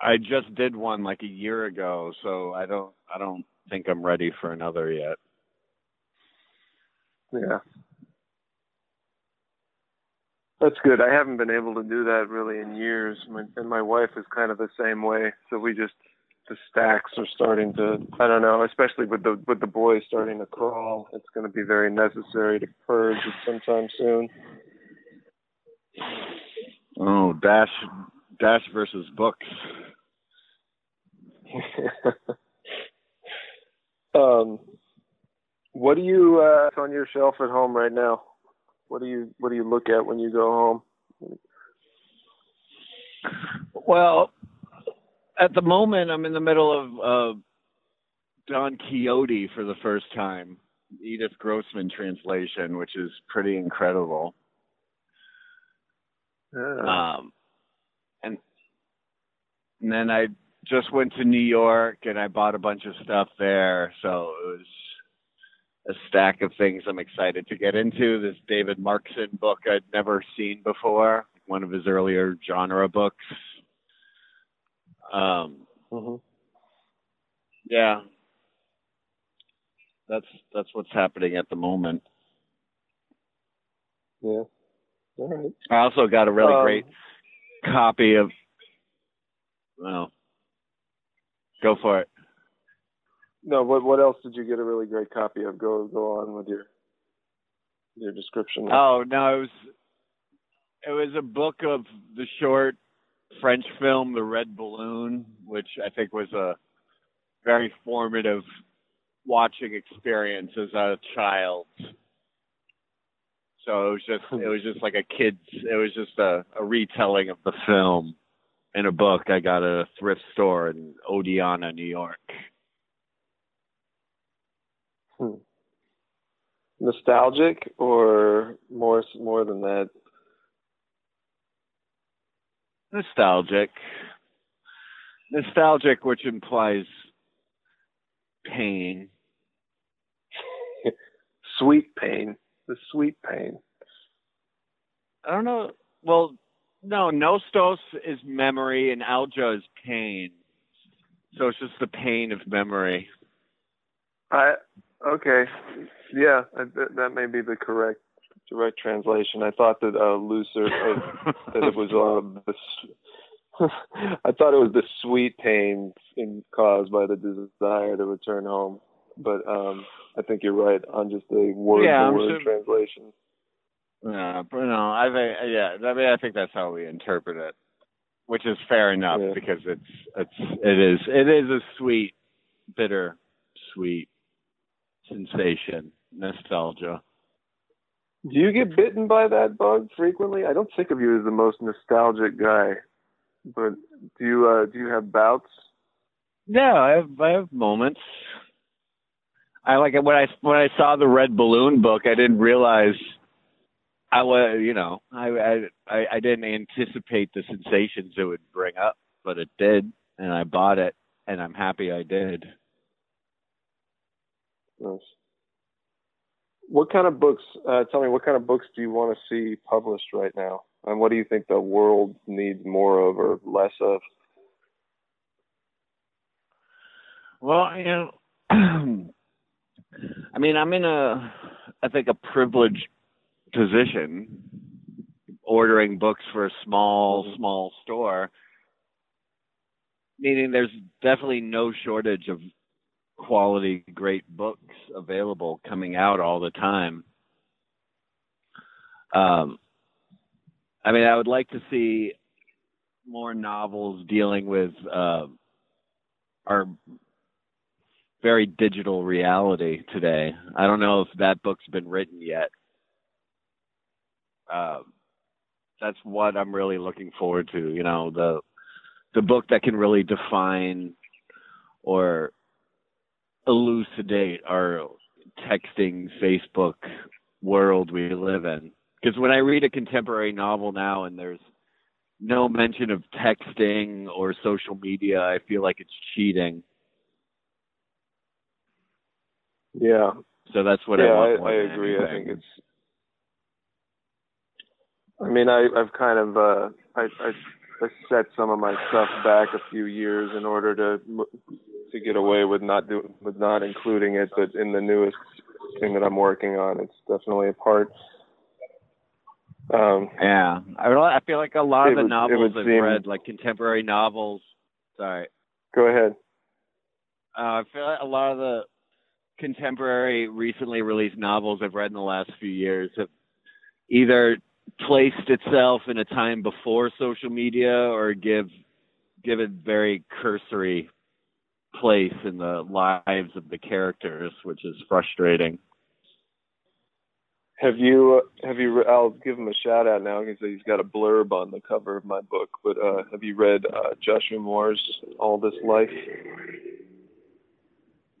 I 0.00 0.16
just 0.16 0.54
did 0.54 0.74
one 0.74 1.02
like 1.04 1.22
a 1.22 1.26
year 1.26 1.64
ago, 1.64 2.12
so 2.22 2.52
I 2.52 2.66
don't 2.66 2.92
I 3.12 3.18
don't 3.18 3.44
think 3.70 3.88
I'm 3.88 4.04
ready 4.04 4.32
for 4.40 4.52
another 4.52 4.90
yet. 4.92 5.16
Yeah. 7.32 7.58
That's 10.60 10.76
good. 10.82 11.00
I 11.00 11.12
haven't 11.12 11.36
been 11.36 11.50
able 11.50 11.74
to 11.74 11.82
do 11.82 12.04
that 12.04 12.28
really 12.30 12.60
in 12.60 12.76
years, 12.76 13.18
my, 13.28 13.42
and 13.56 13.68
my 13.68 13.82
wife 13.82 14.10
is 14.16 14.24
kind 14.34 14.50
of 14.50 14.56
the 14.56 14.68
same 14.80 15.02
way. 15.02 15.32
So 15.50 15.58
we 15.58 15.74
just 15.74 15.92
the 16.48 16.56
stacks 16.70 17.10
are 17.18 17.26
starting 17.34 17.74
to. 17.74 17.98
I 18.18 18.26
don't 18.26 18.42
know, 18.42 18.64
especially 18.64 19.06
with 19.06 19.22
the 19.22 19.38
with 19.46 19.60
the 19.60 19.66
boys 19.66 20.02
starting 20.06 20.38
to 20.38 20.46
crawl. 20.46 21.08
It's 21.12 21.26
going 21.34 21.46
to 21.46 21.52
be 21.52 21.62
very 21.62 21.90
necessary 21.90 22.58
to 22.60 22.66
purge 22.86 23.18
it 23.18 23.34
sometime 23.44 23.88
soon. 23.98 24.28
Oh, 26.98 27.32
dash, 27.34 27.68
dash 28.40 28.62
versus 28.72 29.06
books. 29.16 29.46
um, 34.14 34.58
what 35.72 35.96
do 35.96 36.02
you 36.02 36.40
uh, 36.40 36.70
on 36.80 36.90
your 36.90 37.06
shelf 37.12 37.36
at 37.40 37.50
home 37.50 37.76
right 37.76 37.92
now? 37.92 38.22
What 38.88 39.00
do 39.00 39.06
you 39.06 39.34
what 39.38 39.50
do 39.50 39.56
you 39.56 39.68
look 39.68 39.88
at 39.88 40.06
when 40.06 40.18
you 40.18 40.30
go 40.30 40.82
home? 41.20 41.40
Well, 43.74 44.30
at 45.38 45.54
the 45.54 45.62
moment, 45.62 46.10
I'm 46.10 46.24
in 46.24 46.32
the 46.32 46.40
middle 46.40 46.72
of 46.72 47.36
uh, 47.36 47.38
Don 48.48 48.78
Quixote 48.88 49.50
for 49.54 49.64
the 49.64 49.74
first 49.82 50.06
time, 50.14 50.56
Edith 51.02 51.32
Grossman 51.38 51.90
translation, 51.94 52.78
which 52.78 52.96
is 52.96 53.10
pretty 53.28 53.56
incredible. 53.56 54.34
Um, 56.54 57.32
and, 58.22 58.38
and 59.80 59.92
then 59.92 60.10
I 60.10 60.26
just 60.66 60.92
went 60.92 61.12
to 61.14 61.24
New 61.24 61.38
York 61.38 61.98
and 62.04 62.18
I 62.18 62.28
bought 62.28 62.54
a 62.54 62.58
bunch 62.58 62.84
of 62.86 62.94
stuff 63.02 63.28
there, 63.38 63.92
so 64.02 64.32
it 64.42 64.46
was 64.48 64.66
a 65.88 65.92
stack 66.08 66.42
of 66.42 66.52
things 66.58 66.82
I'm 66.88 66.98
excited 66.98 67.46
to 67.48 67.56
get 67.56 67.74
into. 67.74 68.20
This 68.20 68.36
David 68.48 68.78
Markson 68.78 69.38
book 69.38 69.60
I'd 69.70 69.84
never 69.92 70.22
seen 70.36 70.62
before, 70.64 71.26
one 71.46 71.62
of 71.62 71.70
his 71.70 71.86
earlier 71.86 72.36
genre 72.46 72.88
books. 72.88 73.24
Um, 75.12 75.66
mm-hmm. 75.92 76.16
Yeah, 77.68 78.00
that's 80.08 80.26
that's 80.54 80.68
what's 80.72 80.92
happening 80.92 81.36
at 81.36 81.48
the 81.48 81.56
moment. 81.56 82.02
Yeah. 84.22 84.42
Right. 85.18 85.52
I 85.70 85.76
also 85.76 86.06
got 86.06 86.28
a 86.28 86.32
really 86.32 86.54
um, 86.54 86.62
great 86.62 86.84
copy 87.64 88.14
of. 88.16 88.30
Well, 89.78 90.12
go 91.62 91.76
for 91.80 92.00
it. 92.00 92.08
No, 93.44 93.62
what 93.62 93.82
what 93.84 94.00
else 94.00 94.16
did 94.22 94.34
you 94.34 94.44
get 94.44 94.58
a 94.58 94.64
really 94.64 94.86
great 94.86 95.10
copy 95.10 95.44
of? 95.44 95.58
Go 95.58 95.86
go 95.86 96.20
on 96.20 96.34
with 96.34 96.48
your 96.48 96.66
your 97.96 98.12
description. 98.12 98.68
Oh 98.70 99.04
no, 99.06 99.36
it 99.36 99.40
was 99.40 99.48
it 100.86 100.90
was 100.90 101.14
a 101.16 101.22
book 101.22 101.56
of 101.64 101.84
the 102.14 102.26
short 102.40 102.76
French 103.40 103.64
film 103.80 104.14
The 104.14 104.22
Red 104.22 104.56
Balloon, 104.56 105.26
which 105.44 105.68
I 105.84 105.90
think 105.90 106.12
was 106.12 106.32
a 106.32 106.54
very 107.44 107.72
formative 107.84 108.42
watching 109.24 109.74
experience 109.74 110.50
as 110.56 110.72
a 110.74 110.98
child. 111.14 111.66
So 113.66 113.88
it 113.88 113.92
was 113.92 114.02
just 114.06 114.24
it 114.32 114.48
was 114.48 114.62
just 114.62 114.82
like 114.82 114.94
a 114.94 115.02
kid's 115.02 115.38
it 115.52 115.76
was 115.76 115.92
just 115.94 116.18
a, 116.18 116.44
a 116.58 116.64
retelling 116.64 117.30
of 117.30 117.38
the 117.44 117.52
film 117.66 118.14
in 118.74 118.86
a 118.86 118.92
book 118.92 119.22
I 119.28 119.40
got 119.40 119.62
at 119.62 119.80
a 119.80 119.88
thrift 119.98 120.20
store 120.32 120.68
in 120.68 120.94
Oneonta, 121.10 121.74
New 121.74 121.84
York. 121.84 122.20
Hmm. 125.18 125.34
Nostalgic 126.78 127.72
or 127.78 128.56
more 128.70 129.02
more 129.18 129.44
than 129.44 129.62
that? 129.62 129.88
Nostalgic. 132.92 133.70
Nostalgic, 135.32 136.04
which 136.04 136.24
implies 136.24 136.84
pain. 138.44 139.08
sweet 141.58 141.96
pain. 141.96 142.36
The 142.68 142.76
sweet 142.90 143.16
pain. 143.28 143.58
I 145.24 145.32
don't 145.32 145.44
know. 145.44 145.72
Well, 146.02 146.34
no, 146.82 147.10
nostos 147.10 147.78
is 148.06 148.18
memory 148.24 148.92
and 148.92 149.02
algia 149.02 149.56
is 149.56 149.62
pain. 149.84 150.30
So 151.36 151.48
it's 151.48 151.58
just 151.58 151.74
the 151.80 151.86
pain 151.86 152.32
of 152.32 152.40
memory. 152.46 153.08
I 154.30 154.54
Okay. 155.06 155.44
Yeah, 156.14 156.42
that, 156.56 156.96
that 156.96 157.10
may 157.14 157.26
be 157.26 157.40
the 157.42 157.56
correct 157.56 158.00
direct 158.48 158.78
translation. 158.78 159.42
I 159.42 159.50
thought 159.50 159.80
that 159.80 159.94
uh, 159.96 160.16
looser 160.16 160.66
uh, 160.66 161.32
that 161.52 161.64
it 161.64 161.74
was 161.74 161.90
uh, 161.90 162.40
the. 162.46 162.54
I 164.24 164.32
thought 164.32 164.54
it 164.54 164.62
was 164.62 164.72
the 164.74 164.82
sweet 165.02 165.36
pain 165.38 165.92
in, 166.16 166.44
caused 166.54 166.92
by 166.92 167.06
the 167.06 167.16
desire 167.16 167.96
to 167.96 168.04
return 168.04 168.44
home, 168.44 168.80
but 169.16 169.46
um, 169.48 169.84
I 170.16 170.22
think 170.22 170.42
you're 170.42 170.52
right 170.52 170.82
on 170.92 171.10
just 171.10 171.28
the 171.28 171.52
word 171.54 171.84
yeah, 171.84 172.10
word 172.10 172.42
sure. 172.42 172.54
translation. 172.54 173.12
Yeah, 174.04 174.42
but 174.50 174.60
no, 174.64 174.92
I 174.92 175.08
think 175.12 175.52
yeah, 175.52 175.88
I 175.88 175.94
mean 175.94 176.06
I 176.06 176.16
think 176.16 176.34
that's 176.34 176.52
how 176.52 176.72
we 176.72 176.86
interpret 176.86 177.36
it, 177.36 177.54
which 178.26 178.46
is 178.46 178.56
fair 178.68 178.92
enough 178.92 179.20
yeah. 179.22 179.32
because 179.34 179.60
it's 179.66 179.80
it's 180.16 180.60
it 180.62 180.78
is 180.78 181.00
it 181.08 181.28
is 181.28 181.50
a 181.50 181.60
sweet, 181.78 182.14
bitter, 182.76 183.16
sweet 183.74 184.08
sensation, 185.08 185.92
nostalgia. 186.12 187.00
Do 188.22 188.40
you 188.40 188.52
get 188.52 188.76
bitten 188.76 189.06
by 189.06 189.28
that 189.28 189.56
bug 189.56 189.88
frequently? 189.96 190.44
I 190.44 190.52
don't 190.52 190.70
think 190.76 190.90
of 190.90 191.00
you 191.00 191.18
as 191.18 191.24
the 191.24 191.30
most 191.30 191.58
nostalgic 191.60 192.38
guy, 192.38 192.72
but 193.44 193.74
do 194.18 194.24
you 194.24 194.48
uh, 194.48 194.66
do 194.66 194.78
you 194.78 194.88
have 194.88 195.12
bouts? 195.12 195.48
Yeah, 196.46 196.74
I 196.74 196.90
have 196.90 197.20
I 197.20 197.30
have 197.30 197.52
moments. 197.52 198.00
I 199.66 199.76
like 199.76 199.94
when 199.94 200.14
I 200.14 200.28
when 200.42 200.56
I 200.56 200.68
saw 200.76 200.94
the 200.96 201.08
red 201.08 201.36
balloon 201.36 201.82
book, 201.82 202.02
I 202.04 202.14
didn't 202.14 202.38
realize 202.38 202.94
I 204.12 204.22
was 204.22 204.60
you 204.62 204.74
know 204.74 205.02
I 205.12 205.66
I 205.88 206.06
I 206.12 206.20
didn't 206.20 206.44
anticipate 206.44 207.30
the 207.34 207.42
sensations 207.48 208.14
it 208.16 208.24
would 208.24 208.40
bring 208.52 208.76
up, 208.76 208.96
but 209.24 209.38
it 209.38 209.50
did, 209.58 209.92
and 210.18 210.32
I 210.32 210.44
bought 210.44 210.78
it, 210.78 210.94
and 211.26 211.42
I'm 211.42 211.52
happy 211.52 211.90
I 211.90 212.04
did. 212.04 212.44
Nice. 214.78 215.00
What 216.68 216.92
kind 216.92 217.08
of 217.08 217.18
books? 217.18 217.42
Uh, 217.68 217.84
tell 217.84 218.02
me, 218.02 218.08
what 218.08 218.24
kind 218.24 218.36
of 218.36 218.46
books 218.46 218.66
do 218.74 218.82
you 218.82 218.90
want 218.90 219.16
to 219.16 219.20
see 219.28 219.56
published 219.68 220.12
right 220.12 220.32
now, 220.36 220.62
and 220.84 221.00
what 221.00 221.10
do 221.10 221.16
you 221.16 221.24
think 221.24 221.48
the 221.48 221.58
world 221.58 222.14
needs 222.28 222.64
more 222.64 223.00
of 223.08 223.18
or 223.18 223.40
less 223.44 223.72
of? 223.80 224.00
Well, 227.40 227.76
you 227.76 227.84
know, 227.84 228.10
I 230.34 230.38
mean, 230.38 230.56
I'm 230.56 230.72
in 230.72 230.84
a, 230.84 231.32
I 231.82 231.88
think, 231.88 232.08
a 232.08 232.14
privileged 232.14 232.86
position, 233.52 234.42
ordering 235.42 235.98
books 235.98 236.22
for 236.32 236.46
a 236.46 236.50
small, 236.64 237.32
small 237.36 237.72
store. 237.82 238.30
Meaning, 240.18 240.50
there's 240.50 240.70
definitely 241.02 241.40
no 241.40 241.72
shortage 241.84 242.28
of 242.28 242.40
quality, 243.16 243.84
great 243.94 244.24
books 244.28 244.74
available 244.94 245.60
coming 245.68 245.96
out 245.96 246.20
all 246.20 246.40
the 246.40 246.50
time. 246.50 247.04
Um, 249.14 249.58
I 250.84 250.92
mean, 250.92 251.04
I 251.04 251.16
would 251.16 251.26
like 251.26 251.48
to 251.50 251.60
see 251.70 252.12
more 253.06 253.34
novels 253.34 254.04
dealing 254.08 254.46
with 254.46 254.72
uh, 254.92 255.26
our 256.46 256.66
very 258.26 258.46
digital 258.46 259.04
reality 259.04 259.84
today. 259.92 260.34
I 260.56 260.66
don't 260.66 260.80
know 260.80 261.02
if 261.02 261.08
that 261.16 261.40
book's 261.42 261.64
been 261.70 261.86
written 261.86 262.20
yet. 262.20 262.50
Uh, 264.52 264.80
that's 265.80 265.98
what 266.02 266.36
I'm 266.36 266.52
really 266.52 266.76
looking 266.76 267.12
forward 267.16 267.48
to. 267.52 267.68
You 267.68 267.84
know, 267.84 268.10
the 268.10 268.40
the 269.14 269.22
book 269.22 269.44
that 269.50 269.62
can 269.62 269.76
really 269.76 270.02
define 270.02 270.94
or 271.84 272.32
elucidate 273.46 274.40
our 274.44 274.88
texting 275.48 276.08
Facebook 276.20 276.74
world 277.42 277.92
we 277.92 278.12
live 278.12 278.44
in. 278.44 278.72
Because 279.00 279.16
when 279.20 279.30
I 279.30 279.36
read 279.36 279.62
a 279.62 279.70
contemporary 279.70 280.32
novel 280.32 280.72
now 280.72 281.04
and 281.04 281.16
there's 281.16 281.38
no 282.18 282.48
mention 282.48 282.90
of 282.90 283.04
texting 283.24 284.08
or 284.08 284.34
social 284.42 284.74
media, 284.74 285.20
I 285.20 285.38
feel 285.46 285.62
like 285.62 285.76
it's 285.78 285.94
cheating. 286.16 286.64
Yeah. 289.80 290.12
So 290.52 290.62
that's 290.62 290.86
what 290.86 290.98
yeah, 290.98 291.06
I 291.06 291.38
want. 291.38 291.46
I, 291.46 291.50
I 291.50 291.72
agree. 291.72 291.96
Anything. 291.96 292.08
I 292.08 292.12
think 292.12 292.28
it's. 292.38 292.46
I 295.20 295.28
mean, 295.28 295.48
I, 295.48 295.66
I've 295.76 295.92
kind 295.92 296.18
of 296.18 296.36
uh, 296.36 296.68
I, 296.94 297.08
I 297.20 297.32
I 297.82 297.88
set 298.08 298.26
some 298.36 298.50
of 298.50 298.58
my 298.58 298.74
stuff 298.88 299.08
back 299.24 299.48
a 299.54 299.70
few 299.70 299.86
years 299.86 300.30
in 300.36 300.44
order 300.44 300.74
to 300.74 301.26
to 301.92 302.00
get 302.00 302.16
away 302.16 302.44
with 302.44 302.62
not 302.62 302.88
do 302.88 303.12
with 303.20 303.36
not 303.36 303.62
including 303.62 304.14
it, 304.16 304.30
but 304.36 304.54
in 304.54 304.72
the 304.72 304.80
newest 304.80 305.16
thing 305.80 305.94
that 305.94 306.02
I'm 306.02 306.16
working 306.16 306.56
on, 306.56 306.80
it's 306.80 306.94
definitely 307.08 307.48
a 307.48 307.52
part. 307.52 307.92
Um, 309.72 310.10
yeah, 310.20 310.60
I, 310.78 310.88
I 310.88 311.20
feel 311.26 311.38
like 311.38 311.54
a 311.54 311.62
lot 311.62 311.88
of 311.88 311.96
the 311.96 312.02
would, 312.02 312.08
novels 312.08 312.52
I've 312.56 312.64
seem, 312.64 312.82
read, 312.82 313.06
like 313.06 313.24
contemporary 313.24 313.82
novels. 313.82 314.42
Sorry. 314.96 315.26
Go 315.74 315.86
ahead. 315.86 316.14
Uh, 317.36 317.42
I 317.42 317.62
feel 317.72 317.84
like 317.84 317.98
a 318.00 318.06
lot 318.06 318.32
of 318.32 318.38
the 318.38 318.62
contemporary, 319.38 320.28
recently 320.28 320.82
released 320.82 321.16
novels 321.16 321.60
I've 321.62 321.74
read 321.74 321.90
in 321.90 321.94
the 321.94 322.00
last 322.00 322.30
few 322.40 322.50
years 322.50 322.90
have 322.96 323.08
either 323.88 324.38
placed 324.86 325.28
itself 325.28 325.82
in 325.88 325.98
a 325.98 326.04
time 326.04 326.42
before 326.42 326.90
social 326.98 327.30
media 327.30 327.72
or 327.72 328.14
give 328.14 328.48
give 329.24 329.40
it 329.40 329.50
very 329.50 330.04
cursory 330.22 330.88
place 331.80 332.14
in 332.24 332.38
the 332.38 332.62
lives 332.68 333.30
of 333.34 333.48
the 333.50 333.58
characters, 333.58 334.32
which 334.44 334.64
is 334.64 334.74
frustrating. 334.88 335.58
Have 337.58 337.78
you 337.78 338.22
have 338.44 338.58
you? 338.58 338.84
I'll 338.84 339.10
give 339.10 339.38
him 339.38 339.48
a 339.48 339.54
shout 339.54 339.88
out 339.88 340.02
now 340.02 340.22
because 340.22 340.36
he's 340.40 340.62
got 340.62 340.78
a 340.78 340.84
blurb 340.84 341.32
on 341.32 341.50
the 341.50 341.60
cover 341.60 341.96
of 341.96 342.04
my 342.04 342.20
book. 342.20 342.50
But 342.62 342.76
uh, 342.78 343.04
have 343.10 343.22
you 343.22 343.34
read 343.34 343.64
uh, 343.64 343.94
Joshua 344.00 344.38
Mohr's 344.38 345.00
All 345.18 345.38
This 345.38 345.54
Life? 345.64 345.88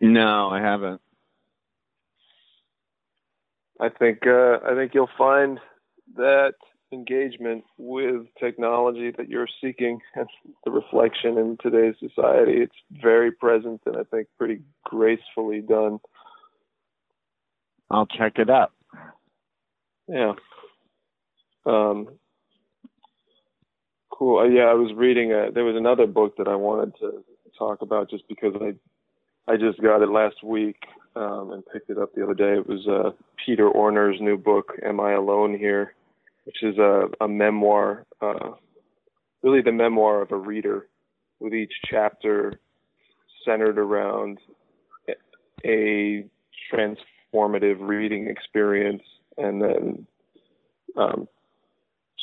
No, 0.00 0.48
I 0.48 0.60
haven't. 0.60 1.00
I 3.80 3.88
think 3.88 4.26
uh, 4.26 4.58
I 4.66 4.74
think 4.74 4.92
you'll 4.94 5.10
find 5.18 5.60
that 6.16 6.54
engagement 6.92 7.64
with 7.78 8.26
technology 8.38 9.12
that 9.16 9.28
you're 9.28 9.48
seeking 9.60 10.00
and 10.14 10.28
the 10.64 10.70
reflection 10.70 11.36
in 11.36 11.58
today's 11.60 11.94
society. 11.98 12.62
It's 12.62 13.02
very 13.02 13.32
present 13.32 13.80
and 13.86 13.96
I 13.96 14.04
think 14.04 14.28
pretty 14.38 14.62
gracefully 14.84 15.60
done. 15.60 15.98
I'll 17.90 18.06
check 18.06 18.34
it 18.36 18.50
out. 18.50 18.72
Yeah. 20.08 20.32
Um, 21.64 22.08
cool. 24.10 24.38
Uh, 24.38 24.48
yeah, 24.48 24.64
I 24.64 24.74
was 24.74 24.92
reading. 24.94 25.32
A, 25.32 25.50
there 25.52 25.64
was 25.64 25.76
another 25.76 26.06
book 26.06 26.36
that 26.38 26.48
I 26.48 26.56
wanted 26.56 26.94
to 27.00 27.24
talk 27.58 27.82
about 27.82 28.10
just 28.10 28.24
because 28.28 28.54
I 28.60 28.74
I 29.50 29.56
just 29.56 29.80
got 29.80 30.02
it 30.02 30.08
last 30.08 30.42
week 30.42 30.76
um, 31.16 31.52
and 31.52 31.64
picked 31.72 31.90
it 31.90 31.98
up 31.98 32.14
the 32.14 32.22
other 32.22 32.34
day. 32.34 32.52
It 32.52 32.68
was 32.68 32.86
uh, 32.86 33.10
Peter 33.44 33.68
Orner's 33.68 34.20
new 34.20 34.36
book, 34.36 34.72
"Am 34.84 35.00
I 35.00 35.12
Alone 35.12 35.58
Here?" 35.58 35.94
which 36.46 36.62
is 36.62 36.78
a, 36.78 37.08
a 37.20 37.26
memoir, 37.26 38.06
uh, 38.20 38.52
really 39.42 39.62
the 39.62 39.72
memoir 39.72 40.22
of 40.22 40.30
a 40.30 40.36
reader, 40.36 40.86
with 41.40 41.52
each 41.52 41.72
chapter 41.90 42.60
centered 43.44 43.78
around 43.78 44.38
a 45.64 46.24
transformative 46.72 47.76
reading 47.80 48.28
experience, 48.28 49.02
and 49.36 49.60
then 49.60 50.06
um, 50.96 51.28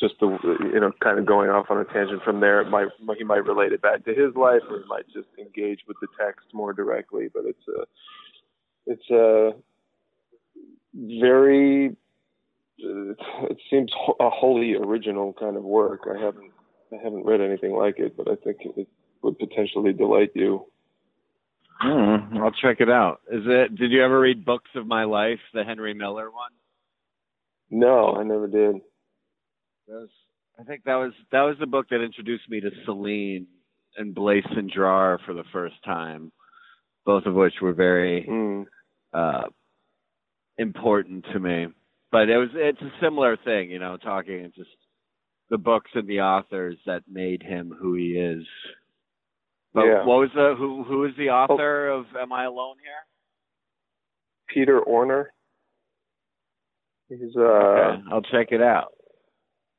just 0.00 0.14
the 0.20 0.38
you 0.72 0.80
know 0.80 0.90
kind 1.02 1.18
of 1.18 1.26
going 1.26 1.50
off 1.50 1.66
on 1.68 1.78
a 1.78 1.84
tangent 1.84 2.22
from 2.24 2.40
there. 2.40 2.62
It 2.62 2.70
might 2.70 2.88
he 3.18 3.24
might 3.24 3.44
relate 3.44 3.72
it 3.72 3.82
back 3.82 4.04
to 4.06 4.14
his 4.14 4.34
life, 4.34 4.62
or 4.70 4.78
he 4.78 4.88
might 4.88 5.06
just 5.12 5.28
engage 5.38 5.80
with 5.86 5.98
the 6.00 6.08
text 6.18 6.46
more 6.54 6.72
directly. 6.72 7.28
But 7.32 7.44
it's 7.44 7.68
a 7.68 7.84
it's 8.86 9.10
a 9.10 9.52
very 10.94 11.96
it 12.78 13.58
seems 13.70 13.92
a 14.20 14.30
wholly 14.30 14.74
original 14.74 15.32
kind 15.34 15.56
of 15.56 15.62
work. 15.62 16.02
I 16.08 16.18
haven't 16.20 16.50
I 16.92 17.02
haven't 17.02 17.24
read 17.24 17.40
anything 17.40 17.72
like 17.72 17.98
it, 17.98 18.16
but 18.16 18.28
I 18.30 18.36
think 18.36 18.58
it 18.76 18.88
would 19.22 19.38
potentially 19.38 19.92
delight 19.92 20.30
you. 20.34 20.66
Mm, 21.82 22.38
I'll 22.38 22.52
check 22.52 22.80
it 22.80 22.90
out. 22.90 23.20
Is 23.30 23.42
it? 23.46 23.74
Did 23.74 23.90
you 23.90 24.04
ever 24.04 24.20
read 24.20 24.44
Books 24.44 24.70
of 24.76 24.86
My 24.86 25.04
Life, 25.04 25.40
the 25.52 25.64
Henry 25.64 25.92
Miller 25.92 26.30
one? 26.30 26.52
No, 27.70 28.14
I 28.14 28.22
never 28.22 28.46
did. 28.46 28.76
That 29.88 29.94
was, 29.94 30.08
I 30.58 30.62
think 30.62 30.84
that 30.84 30.94
was 30.94 31.12
that 31.32 31.42
was 31.42 31.56
the 31.58 31.66
book 31.66 31.86
that 31.90 32.02
introduced 32.02 32.48
me 32.48 32.60
to 32.60 32.70
Celine 32.84 33.46
and 33.96 34.14
Blaise 34.14 34.44
Cendrars 34.54 35.20
for 35.26 35.34
the 35.34 35.44
first 35.52 35.74
time, 35.84 36.30
both 37.04 37.26
of 37.26 37.34
which 37.34 37.54
were 37.60 37.72
very 37.72 38.26
mm. 38.28 38.66
Uh, 39.14 39.44
important 40.58 41.24
to 41.32 41.40
me 41.40 41.68
but 42.14 42.28
it 42.28 42.36
was 42.36 42.50
it's 42.54 42.80
a 42.80 42.92
similar 43.02 43.36
thing, 43.36 43.72
you 43.72 43.80
know, 43.80 43.96
talking 43.96 44.52
just 44.54 44.70
the 45.50 45.58
books 45.58 45.90
and 45.94 46.06
the 46.06 46.20
authors 46.20 46.76
that 46.86 47.02
made 47.10 47.42
him 47.42 47.74
who 47.76 47.94
he 47.94 48.10
is. 48.10 48.46
But 49.74 49.86
yeah. 49.86 50.04
what 50.04 50.20
was 50.20 50.30
the 50.32 50.54
who 50.56 50.84
who 50.84 51.06
is 51.06 51.12
the 51.18 51.30
author 51.30 51.88
oh. 51.88 51.98
of 51.98 52.06
Am 52.16 52.32
I 52.32 52.44
Alone 52.44 52.76
Here? 52.80 53.02
Peter 54.48 54.80
Orner. 54.80 55.24
He's 57.08 57.34
uh 57.36 57.40
okay. 57.40 58.02
I'll 58.12 58.22
check 58.22 58.52
it 58.52 58.62
out. 58.62 58.92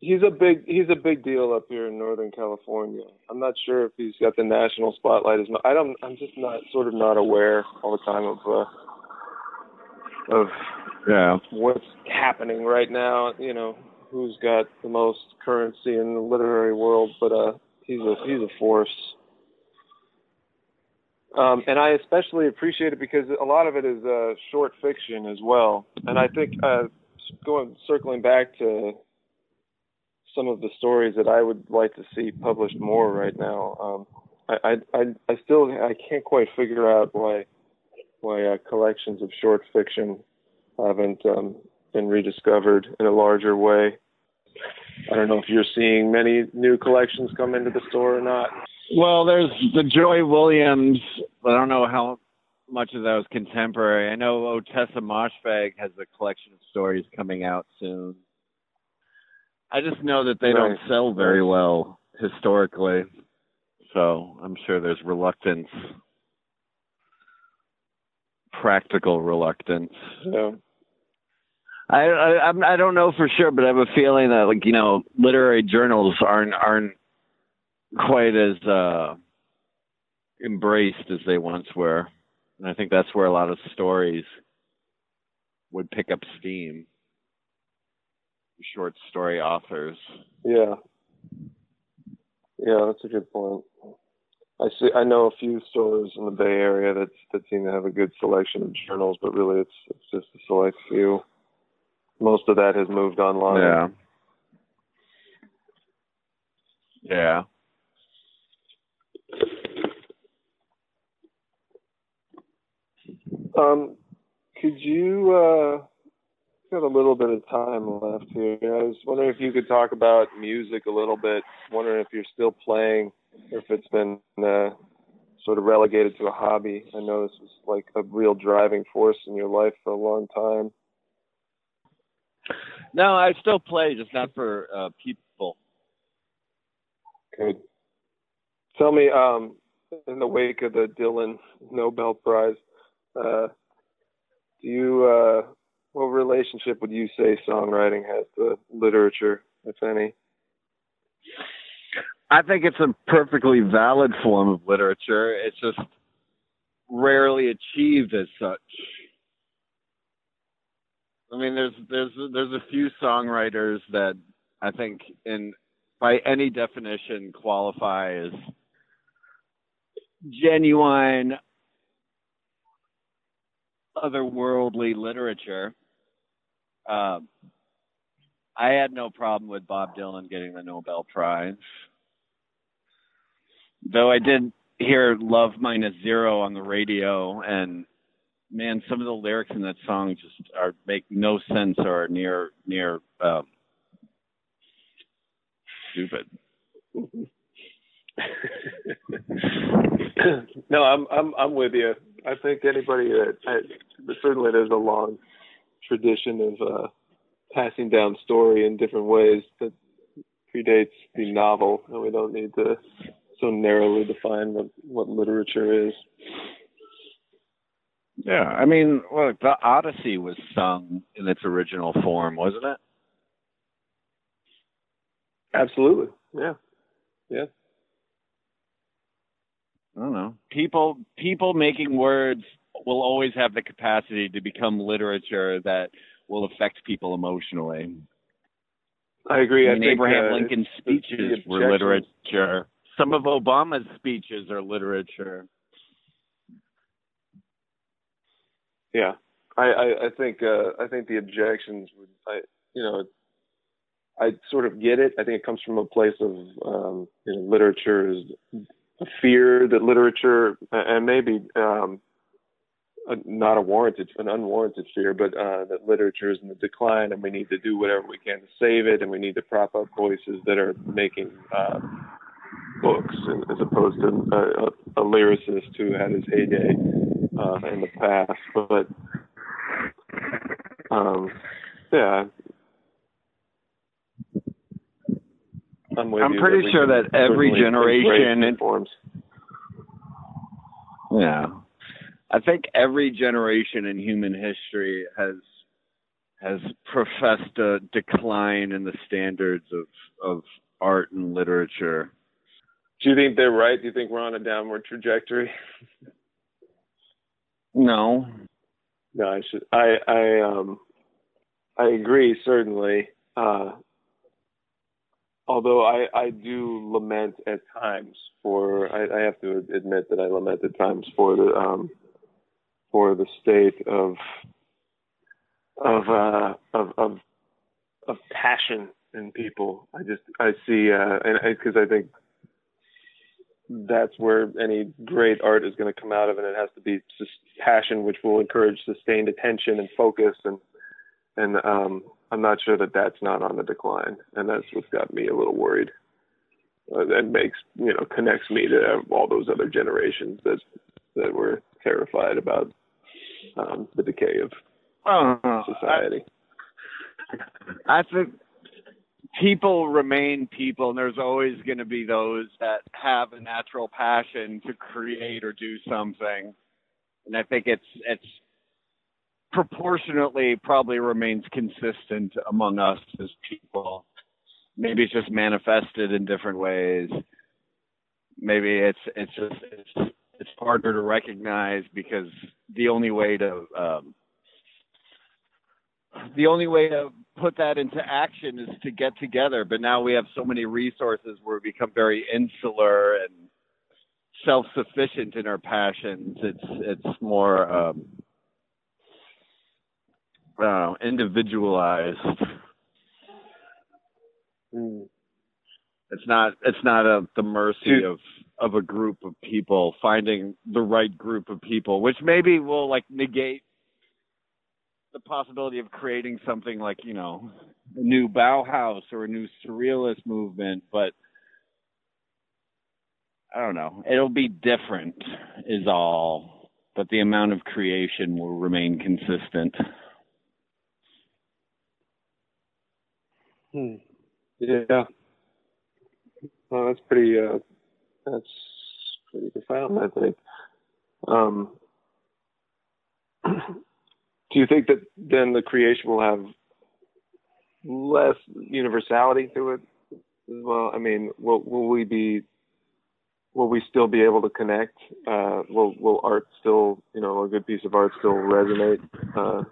He's 0.02 0.20
a 0.22 0.30
big 0.30 0.66
he's 0.68 0.90
a 0.92 1.02
big 1.02 1.24
deal 1.24 1.54
up 1.54 1.68
here 1.70 1.88
in 1.88 1.98
Northern 1.98 2.32
California. 2.32 3.06
I'm 3.30 3.40
not 3.40 3.54
sure 3.66 3.86
if 3.86 3.94
he's 3.96 4.16
got 4.20 4.36
the 4.36 4.44
national 4.44 4.94
spotlight 4.98 5.40
as 5.40 5.50
much. 5.50 5.62
I 5.64 5.74
don't 5.74 5.96
I'm 6.04 6.18
just 6.18 6.34
not 6.36 6.60
sort 6.74 6.90
of 6.90 6.94
not 6.94 7.16
aware 7.16 7.64
all 7.82 7.94
the 7.94 8.04
time 8.04 8.26
of 8.26 8.40
uh 8.46 8.66
of 10.32 10.48
yeah. 11.08 11.38
what's 11.52 11.86
happening 12.12 12.64
right 12.64 12.90
now 12.90 13.34
you 13.40 13.54
know 13.54 13.78
who's 14.12 14.38
got 14.42 14.66
the 14.82 14.90
most 14.90 15.20
currency 15.44 15.98
in 15.98 16.14
the 16.14 16.20
literary 16.20 16.74
world 16.74 17.12
but 17.20 17.32
uh 17.32 17.54
he's 17.82 18.00
a 18.00 18.16
he's 18.26 18.42
a 18.42 18.48
force. 18.60 18.90
Um 21.38 21.64
and 21.68 21.78
i 21.80 21.90
especially 21.90 22.48
appreciate 22.48 22.94
it 22.94 23.00
because 23.00 23.26
a 23.42 23.46
lot 23.46 23.68
of 23.68 23.76
it 23.76 23.86
is 23.86 24.04
uh 24.06 24.34
short 24.52 24.74
fiction 24.82 25.26
as 25.28 25.38
well. 25.44 25.86
And 26.08 26.18
i 26.18 26.28
think 26.28 26.54
uh 26.64 26.84
going 27.44 27.76
circling 27.88 28.22
back 28.22 28.58
to 28.60 28.94
some 30.36 30.48
of 30.48 30.62
the 30.62 30.70
stories 30.78 31.16
that 31.16 31.28
i 31.28 31.42
would 31.42 31.64
like 31.70 31.94
to 31.96 32.04
see 32.16 32.32
published 32.32 32.80
more 32.80 33.12
right 33.12 33.38
now 33.40 33.78
um 33.82 34.08
i 34.50 34.78
i 34.94 35.04
i 35.30 35.38
still 35.44 35.72
i 35.72 35.94
can't 36.10 36.24
quite 36.24 36.48
figure 36.56 36.92
out 36.92 37.10
why 37.14 37.46
why 38.26 38.44
uh, 38.44 38.58
collections 38.68 39.22
of 39.22 39.30
short 39.40 39.62
fiction 39.72 40.18
haven't 40.84 41.24
um, 41.26 41.56
been 41.94 42.08
rediscovered 42.08 42.88
in 43.00 43.06
a 43.06 43.12
larger 43.12 43.56
way. 43.56 43.98
I 45.12 45.16
don't 45.16 45.28
know 45.28 45.38
if 45.38 45.46
you're 45.48 45.64
seeing 45.76 46.12
many 46.12 46.46
new 46.54 46.78
collections 46.78 47.30
come 47.38 47.54
into 47.54 47.70
the 47.70 47.82
store 47.90 48.18
or 48.18 48.22
not. 48.22 48.50
Well, 48.96 49.26
there's 49.26 49.52
the 49.76 49.84
Joy 49.84 50.26
Williams. 50.26 51.00
I 51.46 51.52
don't 51.52 51.70
know 51.70 51.88
how 51.88 52.20
much 52.68 52.94
of 52.96 53.04
that 53.04 53.14
was 53.14 53.26
contemporary. 53.32 54.12
I 54.12 54.16
know 54.16 54.60
Ottessa 54.60 54.98
Moshfegh 54.98 55.74
has 55.78 55.92
a 56.02 56.18
collection 56.18 56.54
of 56.54 56.60
stories 56.72 57.06
coming 57.16 57.44
out 57.44 57.68
soon. 57.80 58.16
I 59.72 59.82
just 59.82 60.04
know 60.04 60.24
that 60.26 60.40
they 60.40 60.48
right. 60.48 60.70
don't 60.70 60.80
sell 60.88 61.14
very 61.14 61.44
well 61.44 62.00
historically, 62.20 63.04
so 63.94 64.38
I'm 64.42 64.56
sure 64.66 64.80
there's 64.80 65.02
reluctance, 65.04 65.68
practical 68.62 69.22
reluctance. 69.22 69.94
Yeah. 70.26 70.52
I, 71.90 72.06
I 72.06 72.48
I'm 72.50 72.64
I 72.64 72.76
don't 72.78 72.96
know 72.96 73.12
for 73.16 73.30
sure, 73.38 73.52
but 73.52 73.64
I 73.64 73.68
have 73.68 73.78
a 73.78 73.86
feeling 73.94 74.30
that 74.30 74.46
like 74.48 74.66
you 74.66 74.72
know 74.72 75.04
literary 75.18 75.62
journals 75.64 76.16
aren't 76.26 76.54
aren't 76.54 76.94
quite 77.96 78.36
as 78.36 78.62
uh, 78.68 79.16
embraced 80.44 81.10
as 81.12 81.20
they 81.28 81.38
once 81.38 81.68
were. 81.76 82.08
and 82.60 82.68
I 82.68 82.74
think 82.74 82.90
that's 82.90 83.14
where 83.14 83.28
a 83.28 83.32
lot 83.32 83.50
of 83.50 83.60
stories 83.74 84.26
would 85.72 85.92
pick 85.92 86.10
up 86.12 86.20
steam. 86.40 86.88
Short 88.74 88.96
story 89.10 89.40
authors. 89.42 89.98
Yeah. 90.44 90.76
Yeah, 92.58 92.86
that's 92.88 93.04
a 93.04 93.10
good 93.10 93.30
point. 93.32 93.64
I 94.62 94.70
see. 94.80 94.90
I 94.96 95.04
know 95.04 95.26
a 95.26 95.38
few 95.38 95.62
stores 95.70 96.12
in 96.16 96.26
the 96.26 96.32
Bay 96.32 96.46
Area 96.46 96.94
that 96.94 97.10
that 97.34 97.42
seem 97.50 97.66
to 97.66 97.72
have 97.72 97.86
a 97.86 97.92
good 97.92 98.12
selection 98.20 98.62
of 98.64 98.74
journals, 98.88 99.18
but 99.22 99.34
really, 99.34 99.62
it's 99.62 99.72
it's 99.90 100.12
just 100.12 100.28
a 100.36 100.40
select 100.48 100.78
few. 100.90 101.22
Most 102.20 102.44
of 102.48 102.56
that 102.56 102.76
has 102.76 102.88
moved 102.88 103.20
online. 103.20 103.62
Yeah. 103.62 103.88
Yeah. 107.04 107.44
Um, 113.58 113.96
could 114.62 114.80
you 114.80 115.32
uh, 115.32 115.86
got 116.72 116.84
a 116.84 116.88
little 116.88 117.16
bit 117.16 117.30
of 117.30 117.48
time 117.50 118.00
left 118.02 118.26
here? 118.32 118.58
I 118.64 118.84
was 118.84 118.96
wondering 119.06 119.30
if 119.30 119.40
you 119.40 119.52
could 119.52 119.68
talk 119.68 119.92
about 119.92 120.28
music 120.40 120.86
a 120.88 120.92
little 120.92 121.18
bit. 121.18 121.44
Wondering 121.72 122.02
if 122.02 122.08
you're 122.12 122.24
still 122.34 122.52
playing, 122.52 123.12
if 123.52 123.64
it's 123.70 123.88
been 123.88 124.20
uh, 124.38 124.70
sort 125.44 125.58
of 125.58 125.64
relegated 125.64 126.18
to 126.18 126.26
a 126.26 126.32
hobby. 126.32 126.86
I 126.94 127.00
know 127.00 127.28
this 127.28 127.38
was 127.40 127.52
like 127.68 127.86
a 127.96 128.02
real 128.04 128.34
driving 128.34 128.84
force 128.92 129.18
in 129.28 129.36
your 129.36 129.48
life 129.48 129.74
for 129.84 129.94
a 129.94 129.98
long 129.98 130.28
time. 130.34 130.72
No, 132.94 133.16
I 133.16 133.34
still 133.40 133.60
play, 133.60 133.96
just 133.96 134.14
not 134.14 134.34
for 134.34 134.68
uh, 134.76 134.90
people. 135.04 135.58
Good. 137.38 137.58
Tell 138.78 138.92
me, 138.92 139.10
um, 139.10 139.56
in 140.08 140.20
the 140.20 140.28
wake 140.28 140.62
of 140.62 140.74
the 140.74 140.88
Dylan 141.00 141.38
Nobel 141.72 142.14
Prize, 142.14 142.56
uh, 143.16 143.48
do 144.62 144.68
you 144.68 145.06
uh, 145.06 145.48
what 145.94 146.06
relationship 146.06 146.82
would 146.82 146.92
you 146.92 147.08
say 147.18 147.38
songwriting 147.48 148.04
has 148.06 148.26
to 148.36 148.58
literature, 148.74 149.44
if 149.64 149.76
any? 149.84 150.14
I 152.32 152.42
think 152.42 152.66
it's 152.66 152.80
a 152.80 152.94
perfectly 153.08 153.60
valid 153.60 154.12
form 154.24 154.50
of 154.50 154.62
literature. 154.68 155.34
It's 155.34 155.60
just 155.60 155.80
rarely 156.90 157.52
achieved 157.52 158.14
as 158.14 158.28
such. 158.40 158.60
I 161.32 161.38
mean, 161.38 161.56
there's 161.56 161.74
there's 161.90 162.12
there's 162.34 162.54
a 162.54 162.70
few 162.70 162.90
songwriters 163.02 163.80
that 163.92 164.16
I 164.62 164.72
think, 164.72 165.02
in 165.26 165.54
by 166.00 166.18
any 166.26 166.50
definition, 166.50 167.32
qualify 167.34 168.16
as 168.16 168.32
genuine 170.30 171.34
otherworldly 173.98 174.96
literature. 174.96 175.74
Um, 176.90 177.28
I 178.58 178.70
had 178.70 178.94
no 178.94 179.10
problem 179.10 179.50
with 179.50 179.68
Bob 179.68 179.96
Dylan 179.96 180.30
getting 180.30 180.54
the 180.54 180.64
Nobel 180.64 181.06
Prize, 181.12 181.56
though 183.92 184.12
I 184.12 184.20
did 184.20 184.52
hear 184.78 185.18
"Love 185.20 185.52
Minus 185.60 185.94
Zero 186.04 186.42
on 186.42 186.54
the 186.54 186.62
radio, 186.62 187.42
and 187.42 187.86
man, 188.52 188.82
some 188.90 189.00
of 189.02 189.06
the 189.06 189.12
lyrics 189.12 189.52
in 189.54 189.62
that 189.62 189.76
song 189.86 190.16
just 190.16 190.50
are 190.58 190.74
make 190.88 191.06
no 191.10 191.40
sense 191.54 191.76
or 191.78 192.04
are 192.04 192.08
near 192.08 192.52
near 192.66 193.00
um, 193.22 193.46
stupid. 195.92 196.28
no, 200.70 200.84
I'm 200.84 201.06
I'm 201.12 201.34
I'm 201.38 201.54
with 201.54 201.74
you. 201.74 201.94
I 202.26 202.34
think 202.42 202.66
anybody 202.66 203.10
that 203.10 203.38
I, 203.48 203.60
certainly 204.22 204.52
there's 204.52 204.72
a 204.72 204.76
long 204.76 205.18
tradition 205.88 206.42
of 206.42 206.68
uh, 206.68 206.88
passing 207.54 207.90
down 207.90 208.18
story 208.24 208.66
in 208.66 208.78
different 208.78 209.06
ways 209.06 209.44
that 209.60 209.72
predates 210.54 210.92
the 211.16 211.32
novel, 211.32 211.84
and 211.90 212.02
we 212.02 212.10
don't 212.12 212.34
need 212.34 212.54
to 212.56 212.78
so 213.46 213.52
narrowly 213.52 214.06
define 214.06 214.54
what 214.54 214.68
what 214.84 215.10
literature 215.10 215.88
is. 215.88 215.94
Yeah, 218.18 218.44
I 218.44 218.66
mean, 218.66 219.04
look, 219.14 219.40
the 219.40 219.56
Odyssey 219.62 220.18
was 220.18 220.38
sung 220.56 221.04
in 221.16 221.28
its 221.28 221.42
original 221.44 221.94
form, 222.02 222.36
wasn't 222.36 222.64
it? 222.64 222.78
Absolutely. 225.54 226.08
Yeah. 226.34 226.54
Yeah. 227.30 227.46
I 229.98 230.00
don't 230.00 230.14
know. 230.14 230.36
People 230.50 230.98
people 231.18 231.54
making 231.54 231.96
words 231.96 232.44
will 232.86 233.02
always 233.02 233.32
have 233.36 233.54
the 233.54 233.62
capacity 233.62 234.30
to 234.30 234.42
become 234.42 234.80
literature 234.80 235.62
that 235.62 235.92
will 236.28 236.46
affect 236.46 236.84
people 236.84 237.14
emotionally. 237.14 237.96
I 239.30 239.40
agree. 239.40 239.70
I, 239.70 239.74
mean, 239.74 239.82
think, 239.82 239.92
Abraham 239.94 240.34
uh, 240.34 240.36
Lincoln's 240.36 240.68
speeches 240.78 241.40
were 241.46 241.72
literature. 241.72 242.68
Some 242.98 243.14
of 243.14 243.24
Obama's 243.24 243.86
speeches 243.96 244.50
are 244.50 244.62
literature. 244.62 245.46
Yeah, 248.94 249.14
I, 249.58 249.64
I, 249.64 250.06
I 250.06 250.10
think 250.18 250.42
uh, 250.42 250.82
I 250.82 250.88
think 250.88 251.08
the 251.08 251.18
objections 251.18 251.90
would 251.98 252.08
I 252.28 252.40
you 252.74 252.84
know 252.84 253.04
I 254.20 254.32
sort 254.50 254.66
of 254.66 254.82
get 254.82 255.00
it. 255.00 255.14
I 255.20 255.24
think 255.24 255.38
it 255.38 255.46
comes 255.46 255.62
from 255.66 255.78
a 255.78 255.86
place 255.86 256.16
of 256.22 256.32
um, 256.66 257.08
you 257.26 257.36
know, 257.36 257.42
literature 257.42 258.12
is 258.12 258.24
a 259.02 259.06
fear 259.22 259.68
that 259.68 259.82
literature 259.82 260.58
and 260.72 261.06
maybe 261.06 261.46
um, 261.58 262.00
a, 263.08 263.16
not 263.26 263.58
a 263.58 263.62
warranted, 263.62 264.10
an 264.18 264.30
unwarranted 264.30 264.88
fear, 264.96 265.14
but 265.14 265.36
uh, 265.38 265.66
that 265.66 265.88
literature 265.88 266.32
is 266.32 266.40
in 266.42 266.48
the 266.48 266.56
decline, 266.56 267.12
and 267.12 267.22
we 267.22 267.30
need 267.30 267.50
to 267.50 267.58
do 267.58 267.78
whatever 267.78 268.06
we 268.08 268.18
can 268.18 268.40
to 268.40 268.48
save 268.60 268.88
it, 268.88 269.02
and 269.02 269.12
we 269.12 269.20
need 269.20 269.36
to 269.36 269.42
prop 269.42 269.76
up 269.76 269.88
voices 269.98 270.40
that 270.46 270.58
are 270.58 270.74
making 270.86 271.32
uh, 271.56 271.80
books, 272.86 273.16
as 273.50 273.58
opposed 273.60 274.00
to 274.00 274.08
a, 274.08 275.02
a, 275.02 275.02
a 275.02 275.04
lyricist 275.04 275.76
who 275.76 275.94
had 275.94 276.12
his 276.12 276.24
heyday 276.28 276.76
uh, 277.38 277.56
in 277.74 277.82
the 277.82 277.88
past. 278.00 278.40
But 278.54 278.88
um, 280.92 281.32
yeah, 281.92 282.26
I'm, 285.98 286.14
I'm 286.14 286.38
pretty 286.38 286.72
sure 286.72 286.88
that 286.88 287.16
every 287.16 287.52
generation 287.52 288.44
informs. 288.44 288.90
Yeah, 291.12 291.48
I 292.32 292.40
think 292.40 292.66
every 292.76 293.12
generation 293.12 293.86
in 293.86 293.98
human 293.98 294.34
history 294.34 295.06
has 295.18 295.36
has 296.42 296.60
professed 296.86 297.58
a 297.58 297.80
decline 297.92 298.72
in 298.72 298.84
the 298.84 298.94
standards 299.08 299.66
of 299.74 299.88
of 300.24 300.44
art 300.82 301.12
and 301.12 301.34
literature. 301.34 302.12
Do 303.06 303.12
you 303.12 303.16
think 303.16 303.36
they're 303.36 303.52
right? 303.52 303.80
Do 303.80 303.86
you 303.86 303.94
think 303.94 304.10
we're 304.10 304.20
on 304.20 304.34
a 304.34 304.40
downward 304.40 304.84
trajectory? 304.84 305.52
no. 307.76 308.26
No, 309.14 309.28
I 309.28 309.42
should. 309.52 309.64
I 309.72 309.98
I 310.08 310.42
um 310.42 310.80
I 311.78 311.90
agree 311.90 312.36
certainly. 312.44 313.10
Uh, 313.38 313.74
although 315.48 315.86
I, 315.86 316.08
I 316.16 316.30
do 316.32 316.92
lament 316.92 317.36
at 317.46 317.60
times 317.80 318.18
for 318.42 318.92
I, 318.92 319.20
I 319.20 319.22
have 319.26 319.40
to 319.42 319.64
admit 319.76 320.10
that 320.10 320.20
I 320.20 320.26
lament 320.26 320.62
at 320.64 320.76
times 320.76 321.06
for 321.16 321.36
the 321.36 321.54
um, 321.56 321.92
for 322.92 323.14
the 323.14 323.28
state 323.40 323.86
of 323.86 324.16
of 325.78 326.10
uh, 326.10 326.54
of, 326.74 326.92
of 326.98 327.20
of 328.08 328.18
passion 328.32 328.90
in 329.14 329.32
people. 329.32 329.88
I 329.94 330.00
just 330.00 330.24
I 330.40 330.54
see 330.66 330.92
uh, 330.92 331.20
and 331.24 331.40
because 331.56 331.76
I, 331.78 331.84
I 331.84 331.86
think 331.86 332.08
that's 333.70 334.18
where 334.18 334.52
any 334.62 334.92
great 335.04 335.42
art 335.42 335.66
is 335.66 335.76
going 335.76 335.92
to 335.92 336.00
come 336.00 336.12
out 336.12 336.30
of, 336.30 336.38
and 336.38 336.46
it 336.46 336.56
has 336.56 336.70
to 336.76 336.82
be 336.82 337.00
just 337.18 337.32
passion, 337.60 338.04
which 338.04 338.18
will 338.24 338.40
encourage 338.40 338.80
sustained 338.86 339.30
attention 339.30 339.80
and 339.80 339.90
focus 339.98 340.36
and 340.44 340.58
and 341.38 341.58
um, 341.66 342.04
I'm 342.32 342.42
not 342.42 342.60
sure 342.64 342.78
that 342.78 342.94
that's 342.94 343.22
not 343.22 343.42
on 343.42 343.58
the 343.58 343.64
decline, 343.64 344.18
and 344.36 344.50
that's 344.50 344.66
what's 344.74 344.90
got 344.90 345.14
me 345.14 345.28
a 345.28 345.36
little 345.36 345.56
worried. 345.56 345.92
Uh, 346.94 347.04
that 347.06 347.24
makes 347.24 347.58
you 347.76 347.94
know 347.94 348.06
connects 348.14 348.50
me 348.50 348.68
to 348.68 349.02
all 349.10 349.28
those 349.28 349.50
other 349.50 349.68
generations 349.68 350.40
that 350.44 350.60
that 351.16 351.34
were 351.34 351.62
terrified 351.84 352.38
about 352.38 352.72
um, 353.58 353.88
the 353.96 354.04
decay 354.04 354.40
of 354.42 354.52
uh, 355.06 355.64
society. 355.66 356.24
I, 357.88 358.00
I 358.00 358.04
think 358.04 358.34
people 359.40 359.88
remain 359.88 360.48
people, 360.48 360.90
and 360.90 360.98
there's 360.98 361.18
always 361.18 361.56
going 361.66 361.78
to 361.78 361.86
be 361.86 362.06
those 362.06 362.48
that 362.60 362.82
have 362.92 363.34
a 363.34 363.40
natural 363.40 363.90
passion 363.90 364.62
to 364.66 364.74
create 364.74 365.44
or 365.44 365.54
do 365.54 365.78
something. 365.90 366.54
And 367.26 367.36
I 367.36 367.44
think 367.44 367.66
it's 367.68 367.86
it's 368.08 368.26
proportionately 369.52 370.56
probably 370.64 371.00
remains 371.00 371.44
consistent 371.52 372.34
among 372.50 372.80
us 372.80 373.00
as 373.22 373.30
people. 373.50 374.06
Maybe 374.78 375.04
it's 375.04 375.14
just 375.14 375.32
manifested 375.32 376.12
in 376.12 376.26
different 376.26 376.60
ways. 376.60 377.10
Maybe 378.38 378.78
it's 378.78 379.00
it's 379.16 379.34
just 379.36 379.56
it's 379.72 380.12
it's 380.40 380.50
harder 380.60 380.94
to 380.94 381.02
recognize 381.02 381.84
because 381.94 382.28
the 382.76 382.90
only 382.90 383.12
way 383.12 383.38
to 383.38 383.66
um, 383.78 384.14
the 386.36 386.48
only 386.48 386.68
way 386.68 386.90
to 386.90 387.10
put 387.38 387.58
that 387.58 387.78
into 387.78 388.02
action 388.06 388.60
is 388.60 388.70
to 388.84 388.92
get 388.92 389.18
together. 389.20 389.66
But 389.66 389.82
now 389.82 390.02
we 390.02 390.14
have 390.14 390.26
so 390.36 390.44
many 390.44 390.66
resources 390.66 391.38
where 391.44 391.60
we 391.62 391.72
become 391.72 391.92
very 391.94 392.26
insular 392.34 393.16
and 393.16 393.34
self-sufficient 394.46 395.36
in 395.36 395.48
our 395.48 395.58
passions. 395.58 396.38
It's 396.42 396.64
it's 396.64 397.22
more 397.22 397.72
um, 397.72 398.06
uh, 400.62 400.94
individualized. 401.02 402.18
Mm. 404.74 405.08
It's 406.12 406.28
not 406.28 406.54
it's 406.64 406.84
not 406.84 407.06
at 407.06 407.24
the 407.36 407.44
mercy 407.44 408.04
of 408.06 408.20
of 408.58 408.76
a 408.76 408.82
group 408.82 409.18
of 409.24 409.34
people 409.44 409.96
finding 410.02 410.56
the 410.66 410.82
right 410.82 411.16
group 411.18 411.50
of 411.50 411.60
people, 411.62 412.02
which 412.02 412.18
maybe 412.22 412.60
will 412.60 412.90
like 412.90 413.04
negate 413.10 413.64
the 415.16 415.20
possibility 415.22 415.80
of 415.80 415.90
creating 415.92 416.38
something 416.46 416.78
like 416.78 416.98
you 417.04 417.14
know 417.14 417.50
a 417.96 418.02
new 418.02 418.28
Bauhaus 418.28 419.02
or 419.14 419.24
a 419.24 419.28
new 419.30 419.48
surrealist 419.66 420.26
movement, 420.26 420.84
but 420.92 421.14
I 423.56 423.62
don't 423.62 423.76
know. 423.76 424.04
It'll 424.12 424.28
be 424.28 424.50
different, 424.50 425.16
is 425.66 425.88
all, 425.88 426.70
but 426.98 427.08
the 427.08 427.22
amount 427.22 427.54
of 427.54 427.62
creation 427.62 428.38
will 428.38 428.58
remain 428.58 429.00
consistent. 429.00 429.74
Hmm. 433.72 433.96
Yeah. 434.60 435.06
Well, 436.70 436.88
that's 436.88 437.00
pretty. 437.08 437.40
Uh, 437.40 437.60
that's 438.26 438.46
pretty 439.32 439.50
profound, 439.52 439.98
I 439.98 440.20
think. 440.20 440.36
Um, 441.26 441.70
do 444.56 444.62
you 444.62 444.68
think 444.68 444.88
that 444.88 445.02
then 445.18 445.52
the 445.52 445.62
creation 445.62 446.10
will 446.10 446.22
have 446.22 446.46
less 447.84 448.38
universality 448.56 449.50
to 449.54 449.72
it 449.72 449.82
as 450.48 450.64
well? 450.64 450.92
I 450.94 450.98
mean, 450.98 451.32
will 451.38 451.62
will 451.62 451.90
we 451.90 452.06
be 452.06 452.44
will 453.54 453.68
we 453.68 453.84
still 453.90 454.08
be 454.08 454.22
able 454.22 454.42
to 454.44 454.50
connect? 454.50 454.98
Uh, 455.28 455.64
will 455.68 455.94
will 456.00 456.22
art 456.24 456.48
still, 456.62 457.04
you 457.14 457.20
know, 457.20 457.44
a 457.44 457.50
good 457.50 457.68
piece 457.68 457.82
of 457.84 457.96
art 457.96 458.14
still 458.20 458.32
resonate 458.32 459.04
uh, 459.36 459.64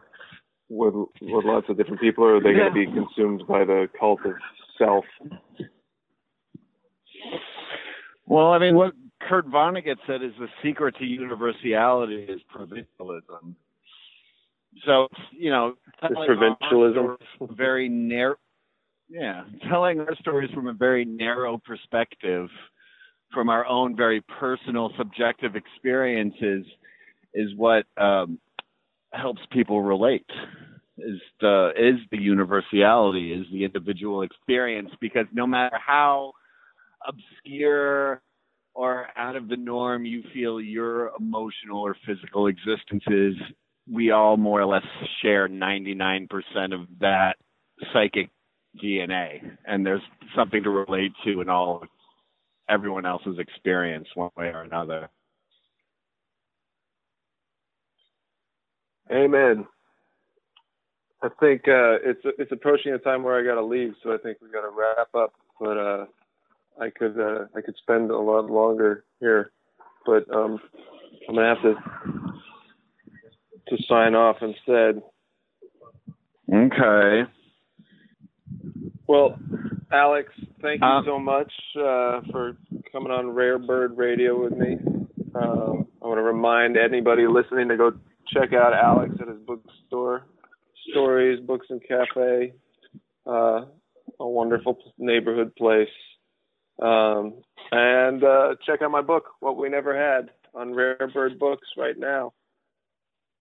with 0.67 0.93
with 1.21 1.45
lots 1.45 1.67
of 1.69 1.77
different 1.77 2.01
people, 2.01 2.25
or 2.25 2.35
are 2.35 2.41
they 2.41 2.51
going 2.51 2.73
to 2.73 2.73
be 2.73 2.85
consumed 2.85 3.47
by 3.47 3.63
the 3.63 3.87
cult 3.97 4.19
of 4.25 4.33
self? 4.77 5.05
Well, 8.25 8.47
I 8.47 8.59
mean, 8.59 8.75
what 8.75 8.91
Kurt 9.21 9.47
Vonnegut 9.47 9.95
said 10.05 10.21
is 10.23 10.33
the 10.37 10.49
secret 10.61 10.97
to 10.97 11.05
universality 11.05 12.23
is 12.23 12.41
provincialism. 12.49 13.55
So 14.86 15.07
you 15.31 15.51
know, 15.51 15.73
provincialism, 15.99 17.17
very 17.51 17.89
narrow. 17.89 18.36
Yeah, 19.09 19.43
telling 19.69 19.99
our 19.99 20.15
stories 20.15 20.49
from 20.53 20.67
a 20.67 20.73
very 20.73 21.05
narrow 21.05 21.62
perspective, 21.63 22.49
from 23.33 23.49
our 23.49 23.65
own 23.65 23.95
very 23.95 24.21
personal, 24.39 24.91
subjective 24.97 25.55
experiences, 25.55 26.65
is 27.33 27.49
what 27.55 27.86
um, 27.97 28.39
helps 29.12 29.41
people 29.51 29.81
relate. 29.81 30.25
Is 30.97 31.19
the 31.41 31.71
is 31.75 31.99
the 32.12 32.17
universality, 32.17 33.33
is 33.33 33.45
the 33.51 33.63
individual 33.63 34.21
experience, 34.21 34.89
because 35.01 35.25
no 35.33 35.45
matter 35.45 35.77
how 35.86 36.33
obscure 37.07 38.21
or 38.73 39.07
out 39.15 39.36
of 39.36 39.47
the 39.47 39.57
norm 39.57 40.05
you 40.05 40.23
feel 40.33 40.59
your 40.59 41.12
emotional 41.19 41.81
or 41.81 41.95
physical 42.05 42.47
existences 42.47 43.36
we 43.91 44.11
all 44.11 44.37
more 44.37 44.61
or 44.61 44.65
less 44.65 44.85
share 45.21 45.47
99% 45.47 46.29
of 46.73 46.87
that 46.99 47.35
psychic 47.91 48.29
DNA, 48.81 49.57
and 49.65 49.85
there's 49.85 50.01
something 50.35 50.63
to 50.63 50.69
relate 50.69 51.11
to 51.25 51.41
in 51.41 51.49
all 51.49 51.83
everyone 52.69 53.05
else's 53.05 53.37
experience, 53.39 54.07
one 54.15 54.31
way 54.37 54.47
or 54.47 54.61
another. 54.61 55.09
Amen. 59.11 59.67
I 61.21 61.29
think 61.39 61.67
uh, 61.67 61.99
it's 62.03 62.21
it's 62.37 62.51
approaching 62.51 62.93
a 62.93 62.97
time 62.97 63.23
where 63.23 63.39
I 63.39 63.45
got 63.45 63.55
to 63.55 63.65
leave, 63.65 63.93
so 64.01 64.13
I 64.13 64.17
think 64.17 64.39
we 64.41 64.49
got 64.49 64.61
to 64.61 64.71
wrap 64.75 65.13
up. 65.15 65.33
But 65.59 65.77
uh, 65.77 66.05
I 66.81 66.89
could 66.89 67.19
uh, 67.19 67.45
I 67.55 67.61
could 67.61 67.75
spend 67.77 68.11
a 68.11 68.17
lot 68.17 68.49
longer 68.49 69.05
here, 69.19 69.51
but 70.05 70.29
um, 70.33 70.59
I'm 71.29 71.35
gonna 71.35 71.55
have 71.55 71.61
to 71.63 72.22
to 73.67 73.78
sign 73.88 74.15
off 74.15 74.38
instead. 74.41 75.02
Okay. 76.54 77.30
Well, 79.08 79.38
Alex, 79.91 80.30
thank 80.62 80.82
you 80.82 80.88
uh, 80.88 81.04
so 81.06 81.19
much 81.19 81.52
uh, 81.78 82.21
for 82.32 82.58
coming 82.91 83.12
on 83.12 83.30
Rare 83.30 83.60
Bird 83.60 83.97
Radio 83.97 84.43
with 84.43 84.54
me. 84.54 84.78
Um, 85.36 85.88
I 86.02 86.08
want 86.08 86.17
to 86.17 86.23
remind 86.23 86.78
anybody 86.78 87.28
listening 87.28 87.69
to 87.69 87.78
go 87.78 87.91
check 88.28 88.54
out 88.54 88.73
Alex 88.73 89.15
at 89.19 89.28
his 89.28 89.39
bookstore, 89.45 90.26
Stories 90.91 91.39
Books 91.39 91.67
and 91.69 91.82
Cafe, 91.88 92.54
uh, 93.28 93.65
a 94.19 94.28
wonderful 94.28 94.78
neighborhood 94.97 95.56
place. 95.56 95.88
Um, 96.82 97.36
and 97.71 98.23
uh, 98.23 98.56
check 98.65 98.82
out 98.82 98.91
my 98.91 99.02
book, 99.02 99.26
What 99.39 99.58
We 99.58 99.69
Never 99.69 99.95
Had, 99.95 100.30
on 100.54 100.73
Rare 100.73 101.10
Bird 101.13 101.39
Books 101.39 101.67
right 101.78 101.97
now. 101.97 102.34